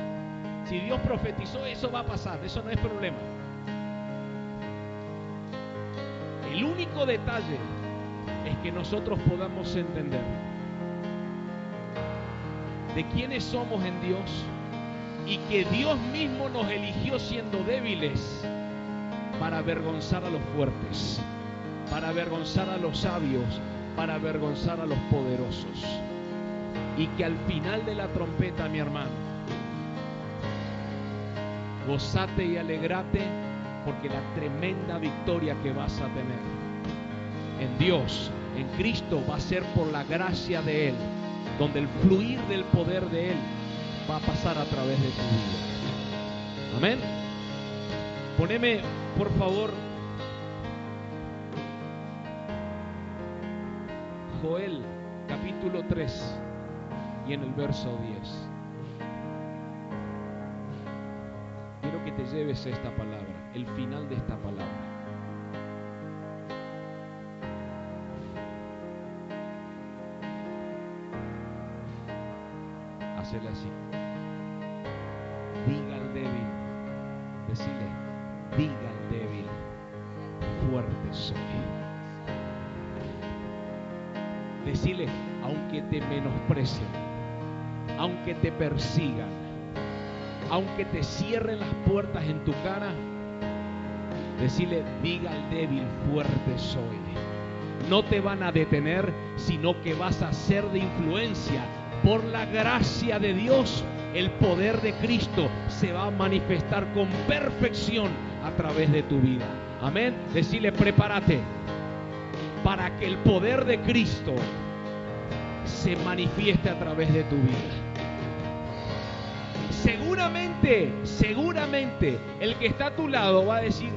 Si 0.66 0.80
Dios 0.80 1.00
profetizó, 1.02 1.66
eso 1.66 1.92
va 1.92 2.02
a 2.02 2.06
pasar, 2.06 2.40
eso 2.46 2.62
no 2.62 2.70
es 2.70 2.78
problema. 2.78 3.18
El 6.52 6.64
único 6.64 7.06
detalle 7.06 7.58
es 8.46 8.58
que 8.60 8.72
nosotros 8.72 9.20
podamos 9.28 9.76
entender 9.76 10.22
de 12.94 13.04
quiénes 13.08 13.44
somos 13.44 13.84
en 13.84 14.00
Dios 14.02 14.46
y 15.26 15.38
que 15.50 15.66
Dios 15.66 15.98
mismo 16.12 16.50
nos 16.50 16.70
eligió 16.70 17.18
siendo 17.20 17.64
débiles 17.64 18.46
para 19.40 19.58
avergonzar 19.58 20.24
a 20.24 20.30
los 20.30 20.42
fuertes, 20.56 21.20
para 21.90 22.10
avergonzar 22.10 22.70
a 22.70 22.78
los 22.78 23.00
sabios, 23.00 23.60
para 23.96 24.16
avergonzar 24.16 24.80
a 24.80 24.86
los 24.86 24.98
poderosos. 25.12 25.84
Y 26.98 27.08
que 27.18 27.26
al 27.26 27.38
final 27.48 27.86
de 27.86 27.96
la 27.96 28.08
trompeta, 28.10 28.70
mi 28.70 28.80
hermano, 28.80 29.10
gozate 31.88 32.46
y 32.46 32.58
alegrate 32.58 33.22
porque 33.84 34.10
la 34.10 34.22
tremenda 34.36 34.98
victoria 34.98 35.56
que 35.62 35.72
vas 35.72 36.00
a 36.00 36.08
tener 36.08 36.40
en 37.60 37.78
Dios, 37.78 38.32
en 38.58 38.68
Cristo, 38.78 39.22
va 39.30 39.36
a 39.36 39.40
ser 39.40 39.64
por 39.74 39.88
la 39.88 40.04
gracia 40.04 40.62
de 40.62 40.90
Él, 40.90 40.96
donde 41.60 41.80
el 41.80 41.88
fluir 42.02 42.40
del 42.44 42.64
poder 42.66 43.10
de 43.10 43.32
Él 43.32 43.38
va 44.10 44.18
a 44.18 44.20
pasar 44.20 44.58
a 44.58 44.66
través 44.66 45.02
de 45.02 45.10
tu 45.10 45.22
vida. 45.22 46.78
Amén. 46.78 47.00
Poneme, 48.38 48.82
por 49.18 49.32
favor, 49.38 49.72
Joel 54.42 54.84
capítulo 55.28 55.84
3 55.88 56.38
y 57.28 57.34
en 57.34 57.44
el 57.44 57.54
verso 57.54 57.98
10. 58.04 58.48
Quiero 61.82 62.04
que 62.04 62.12
te 62.12 62.26
lleves 62.26 62.66
esta 62.66 62.96
palabra, 62.96 63.52
el 63.54 63.66
final 63.68 64.08
de 64.10 64.16
esta 64.16 64.36
palabra. 64.38 64.85
Persigan, 88.52 89.30
aunque 90.50 90.86
te 90.86 91.04
cierren 91.04 91.60
las 91.60 91.74
puertas 91.88 92.24
en 92.26 92.44
tu 92.44 92.52
cara, 92.64 92.92
decirle, 94.40 94.84
diga 95.02 95.32
al 95.32 95.50
débil, 95.50 95.84
fuerte 96.12 96.58
soy. 96.58 97.06
No 97.90 98.04
te 98.04 98.20
van 98.20 98.42
a 98.42 98.52
detener, 98.52 99.14
sino 99.36 99.80
que 99.82 99.94
vas 99.94 100.22
a 100.22 100.34
ser 100.34 100.66
de 100.72 100.80
influencia. 100.80 101.64
Por 102.04 102.24
la 102.24 102.46
gracia 102.46 103.20
de 103.20 103.34
Dios, 103.34 103.84
el 104.14 104.32
poder 104.32 104.82
de 104.82 104.94
Cristo 104.94 105.50
se 105.68 105.92
va 105.92 106.06
a 106.06 106.12
manifestar 106.12 106.92
con 106.94 107.08
perfección 107.28 108.10
a 108.44 108.52
través 108.52 108.92
de 108.92 109.04
tu 109.04 109.20
vida. 109.20 109.46
Amén. 109.82 110.16
Decirle, 110.34 110.72
prepárate 110.72 111.40
para 112.64 112.96
que 112.98 113.06
el 113.06 113.18
poder 113.18 113.66
de 113.66 113.80
Cristo 113.82 114.34
se 115.66 115.96
manifieste 115.98 116.70
a 116.70 116.80
través 116.80 117.14
de 117.14 117.24
tu 117.26 117.36
vida. 117.36 117.85
Seguramente, 120.16 120.94
seguramente, 121.04 122.18
el 122.40 122.56
que 122.56 122.68
está 122.68 122.86
a 122.86 122.96
tu 122.96 123.10
lado 123.10 123.46
va 123.46 123.58
a 123.58 123.62
decir, 123.64 123.92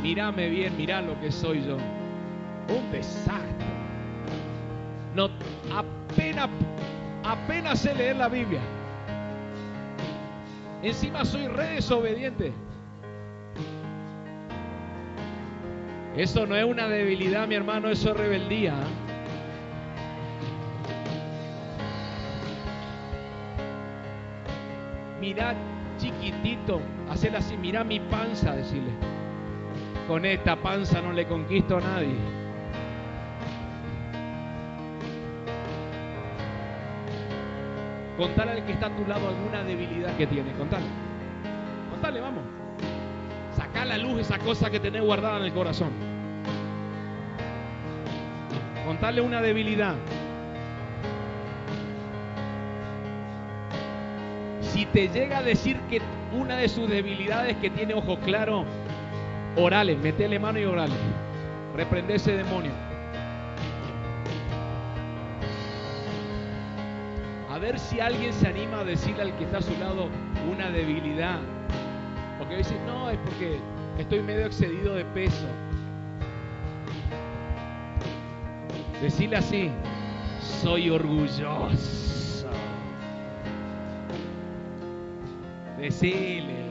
mírame 0.00 0.48
bien, 0.48 0.76
mira 0.76 1.02
lo 1.02 1.20
que 1.20 1.32
soy 1.32 1.64
yo. 1.66 1.76
Un 2.68 2.92
desastre. 2.92 3.66
No, 5.16 5.28
apenas, 5.74 6.48
apenas 7.24 7.80
sé 7.80 7.92
leer 7.92 8.14
la 8.14 8.28
Biblia. 8.28 8.60
Encima 10.84 11.24
soy 11.24 11.48
re 11.48 11.70
desobediente. 11.70 12.52
Eso 16.16 16.46
no 16.46 16.54
es 16.54 16.64
una 16.64 16.86
debilidad, 16.86 17.48
mi 17.48 17.56
hermano, 17.56 17.88
eso 17.88 18.10
es 18.10 18.16
rebeldía. 18.16 18.76
Mirá 25.28 25.54
chiquitito, 25.98 26.80
hacerle 27.10 27.36
así, 27.36 27.54
mirá 27.58 27.84
mi 27.84 28.00
panza, 28.00 28.56
decirle. 28.56 28.92
Con 30.06 30.24
esta 30.24 30.56
panza 30.56 31.02
no 31.02 31.12
le 31.12 31.26
conquisto 31.26 31.76
a 31.76 31.80
nadie. 31.82 32.16
Contale 38.16 38.52
al 38.52 38.64
que 38.64 38.72
está 38.72 38.86
a 38.86 38.96
tu 38.96 39.06
lado 39.06 39.28
alguna 39.28 39.62
debilidad 39.64 40.16
que 40.16 40.26
tiene. 40.26 40.50
Contale. 40.52 40.86
Contale, 41.90 42.20
vamos. 42.22 42.44
Saca 43.54 43.82
a 43.82 43.84
la 43.84 43.98
luz 43.98 44.20
esa 44.20 44.38
cosa 44.38 44.70
que 44.70 44.80
tenés 44.80 45.02
guardada 45.02 45.36
en 45.36 45.44
el 45.44 45.52
corazón. 45.52 45.90
Contale 48.86 49.20
una 49.20 49.42
debilidad. 49.42 49.94
Si 54.72 54.86
te 54.86 55.08
llega 55.08 55.38
a 55.38 55.42
decir 55.42 55.78
que 55.90 56.00
una 56.32 56.56
de 56.56 56.68
sus 56.68 56.88
debilidades 56.88 57.56
que 57.56 57.70
tiene 57.70 57.94
ojo 57.94 58.18
claro, 58.20 58.64
orale, 59.56 59.96
metele 59.96 60.38
mano 60.38 60.58
y 60.58 60.64
orale. 60.64 60.94
Reprende 61.74 62.14
ese 62.14 62.36
demonio. 62.36 62.72
A 67.50 67.58
ver 67.58 67.78
si 67.78 67.98
alguien 67.98 68.32
se 68.32 68.46
anima 68.46 68.80
a 68.80 68.84
decirle 68.84 69.22
al 69.22 69.36
que 69.36 69.44
está 69.44 69.58
a 69.58 69.62
su 69.62 69.76
lado 69.78 70.08
una 70.52 70.70
debilidad. 70.70 71.40
Porque 72.38 72.58
dice, 72.58 72.76
no, 72.86 73.10
es 73.10 73.18
porque 73.24 73.58
estoy 73.98 74.22
medio 74.22 74.46
excedido 74.46 74.94
de 74.94 75.04
peso. 75.06 75.46
Decirle 79.02 79.36
así, 79.36 79.70
soy 80.62 80.90
orgulloso. 80.90 82.08
Decirle, 85.78 86.66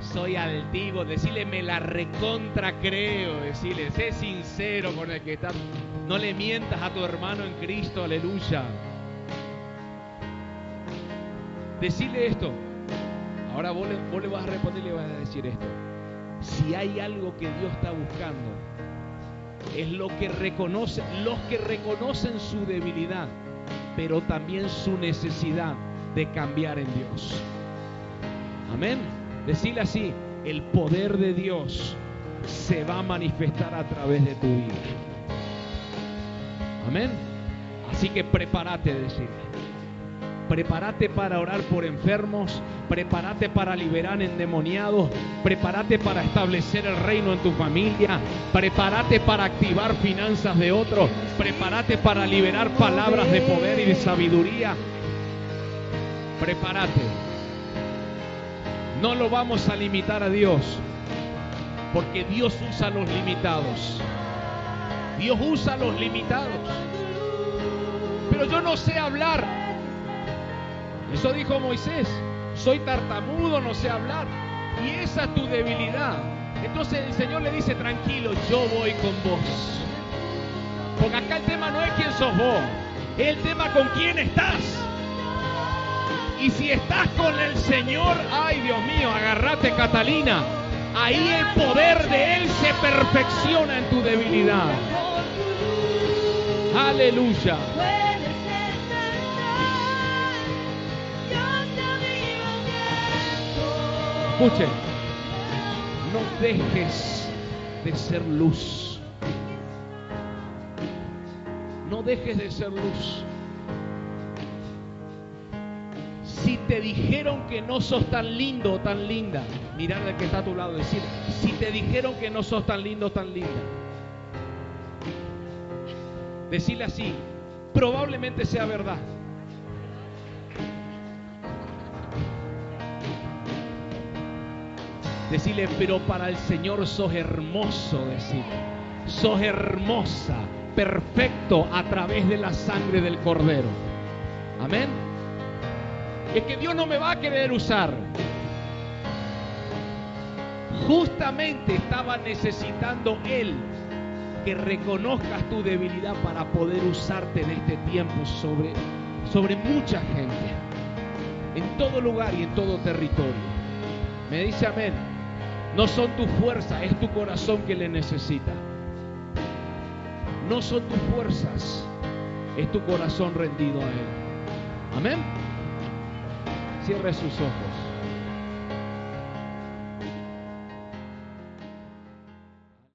soy 0.00 0.34
altivo, 0.34 1.04
decirle 1.04 1.46
me 1.46 1.62
la 1.62 1.78
recontra 1.78 2.72
creo, 2.80 3.40
decirle, 3.40 3.90
sé 3.92 4.12
sincero 4.12 4.92
con 4.92 5.10
el 5.10 5.20
que 5.22 5.34
está. 5.34 5.50
No 6.08 6.18
le 6.18 6.34
mientas 6.34 6.82
a 6.82 6.92
tu 6.92 7.04
hermano 7.04 7.44
en 7.44 7.52
Cristo, 7.54 8.04
aleluya. 8.04 8.64
Decirle 11.80 12.26
esto. 12.26 12.50
Ahora 13.54 13.70
vos 13.70 13.88
le 13.88 14.28
vas 14.28 14.44
a 14.44 14.46
responder 14.46 14.82
y 14.82 14.86
le 14.86 14.92
vas 14.92 15.04
a 15.04 15.18
decir 15.18 15.46
esto. 15.46 15.66
Si 16.40 16.74
hay 16.74 16.98
algo 17.00 17.36
que 17.36 17.46
Dios 17.46 17.72
está 17.72 17.92
buscando, 17.92 18.50
es 19.76 19.90
lo 19.90 20.08
que 20.18 20.28
reconoce, 20.28 21.02
los 21.24 21.38
que 21.48 21.58
reconocen 21.58 22.38
su 22.40 22.64
debilidad, 22.66 23.28
pero 23.96 24.20
también 24.22 24.68
su 24.68 24.96
necesidad 24.98 25.74
de 26.14 26.30
cambiar 26.32 26.78
en 26.78 26.86
Dios. 26.94 27.42
Amén. 28.72 28.98
Decirle 29.46 29.80
así, 29.80 30.12
el 30.44 30.62
poder 30.62 31.18
de 31.18 31.34
Dios 31.34 31.96
se 32.46 32.84
va 32.84 33.00
a 33.00 33.02
manifestar 33.02 33.74
a 33.74 33.88
través 33.88 34.24
de 34.24 34.34
tu 34.36 34.46
vida. 34.46 34.74
Amén. 36.86 37.10
Así 37.90 38.08
que 38.08 38.24
prepárate, 38.24 38.94
decirle. 38.94 39.48
Prepárate 40.48 41.10
para 41.10 41.40
orar 41.40 41.60
por 41.62 41.84
enfermos, 41.84 42.62
prepárate 42.88 43.50
para 43.50 43.76
liberar 43.76 44.22
endemoniados, 44.22 45.10
prepárate 45.44 45.98
para 45.98 46.24
establecer 46.24 46.86
el 46.86 46.96
reino 46.96 47.34
en 47.34 47.38
tu 47.40 47.52
familia, 47.52 48.18
prepárate 48.50 49.20
para 49.20 49.44
activar 49.44 49.94
finanzas 49.96 50.58
de 50.58 50.72
otros, 50.72 51.10
prepárate 51.36 51.98
para 51.98 52.26
liberar 52.26 52.70
palabras 52.70 53.30
de 53.30 53.42
poder 53.42 53.78
y 53.78 53.84
de 53.84 53.94
sabiduría. 53.94 54.74
Prepárate. 56.40 57.27
No 59.00 59.14
lo 59.14 59.30
vamos 59.30 59.68
a 59.68 59.76
limitar 59.76 60.24
a 60.24 60.28
Dios, 60.28 60.60
porque 61.92 62.24
Dios 62.24 62.56
usa 62.68 62.90
los 62.90 63.08
limitados. 63.08 64.00
Dios 65.18 65.38
usa 65.40 65.76
los 65.76 65.98
limitados. 66.00 66.48
Pero 68.30 68.44
yo 68.46 68.60
no 68.60 68.76
sé 68.76 68.98
hablar. 68.98 69.44
Eso 71.12 71.32
dijo 71.32 71.60
Moisés. 71.60 72.08
Soy 72.56 72.80
tartamudo, 72.80 73.60
no 73.60 73.72
sé 73.72 73.88
hablar. 73.88 74.26
Y 74.84 74.90
esa 74.90 75.24
es 75.24 75.34
tu 75.34 75.46
debilidad. 75.46 76.16
Entonces 76.64 77.00
el 77.06 77.12
Señor 77.12 77.42
le 77.42 77.52
dice, 77.52 77.76
tranquilo, 77.76 78.32
yo 78.50 78.66
voy 78.76 78.92
con 78.94 79.14
vos. 79.22 79.80
Porque 81.00 81.16
acá 81.16 81.36
el 81.36 81.44
tema 81.44 81.70
no 81.70 81.80
es 81.82 81.92
quién 81.92 82.12
sos 82.12 82.36
vos. 82.36 82.60
Es 83.16 83.36
el 83.36 83.42
tema 83.42 83.72
con 83.72 83.88
quién 83.90 84.18
estás. 84.18 84.60
Y 86.40 86.50
si 86.50 86.70
estás 86.70 87.08
con 87.16 87.38
el 87.38 87.56
Señor, 87.56 88.16
ay 88.32 88.60
Dios 88.60 88.78
mío, 88.84 89.10
agárrate 89.10 89.72
Catalina. 89.72 90.44
Ahí 90.96 91.28
el 91.28 91.46
poder 91.60 92.08
de 92.08 92.36
Él 92.36 92.48
se 92.48 92.72
perfecciona 92.74 93.78
en 93.78 93.90
tu 93.90 94.00
debilidad. 94.02 94.70
Aleluya. 96.76 97.56
Escuchen, 104.32 104.68
no 106.12 106.40
dejes 106.40 107.28
de 107.84 107.96
ser 107.96 108.24
luz. 108.24 109.00
No 111.90 112.02
dejes 112.04 112.38
de 112.38 112.50
ser 112.50 112.70
luz. 112.70 113.24
Si 116.48 116.56
te 116.66 116.80
dijeron 116.80 117.46
que 117.46 117.60
no 117.60 117.78
sos 117.78 118.06
tan 118.06 118.38
lindo 118.38 118.72
o 118.72 118.80
tan 118.80 119.06
linda, 119.06 119.42
mirar 119.76 120.00
al 120.00 120.16
que 120.16 120.24
está 120.24 120.38
a 120.38 120.42
tu 120.42 120.54
lado, 120.54 120.78
decir, 120.78 121.02
si 121.42 121.52
te 121.52 121.70
dijeron 121.70 122.14
que 122.14 122.30
no 122.30 122.42
sos 122.42 122.64
tan 122.64 122.82
lindo 122.82 123.08
o 123.08 123.12
tan 123.12 123.34
linda, 123.34 123.50
decirle 126.50 126.84
así, 126.84 127.12
probablemente 127.74 128.46
sea 128.46 128.64
verdad. 128.64 128.96
Decirle, 135.30 135.68
pero 135.78 135.98
para 135.98 136.30
el 136.30 136.36
Señor 136.38 136.86
sos 136.86 137.12
hermoso, 137.12 138.06
decirle. 138.06 138.56
Sos 139.04 139.38
hermosa, 139.42 140.38
perfecto 140.74 141.68
a 141.70 141.82
través 141.82 142.26
de 142.26 142.38
la 142.38 142.54
sangre 142.54 143.02
del 143.02 143.18
Cordero. 143.18 143.68
Amén. 144.62 145.07
Es 146.34 146.42
que 146.44 146.56
Dios 146.56 146.74
no 146.74 146.86
me 146.86 146.98
va 146.98 147.12
a 147.12 147.20
querer 147.20 147.52
usar. 147.52 147.92
Justamente 150.86 151.74
estaba 151.74 152.16
necesitando 152.18 153.18
Él 153.24 153.54
que 154.44 154.54
reconozcas 154.54 155.42
tu 155.50 155.62
debilidad 155.62 156.14
para 156.22 156.44
poder 156.52 156.82
usarte 156.84 157.42
en 157.42 157.50
este 157.50 157.76
tiempo 157.90 158.24
sobre, 158.24 158.72
sobre 159.30 159.56
mucha 159.56 160.00
gente, 160.00 160.54
en 161.54 161.76
todo 161.76 162.00
lugar 162.00 162.32
y 162.34 162.44
en 162.44 162.54
todo 162.54 162.78
territorio. 162.78 163.34
Me 164.30 164.44
dice 164.44 164.66
amén. 164.66 164.94
No 165.76 165.86
son 165.86 166.10
tu 166.16 166.26
fuerza, 166.40 166.82
es 166.82 166.98
tu 166.98 167.08
corazón 167.10 167.62
que 167.62 167.74
le 167.74 167.88
necesita. 167.88 168.52
No 170.48 170.62
son 170.62 170.82
tus 170.84 170.98
fuerzas, 171.14 171.84
es 172.56 172.70
tu 172.72 172.82
corazón 172.84 173.34
rendido 173.34 173.80
a 173.80 173.84
Él. 173.84 174.06
Amén. 174.96 175.37
Cierre 176.88 177.12
sus 177.12 177.34
ojos. 177.34 177.67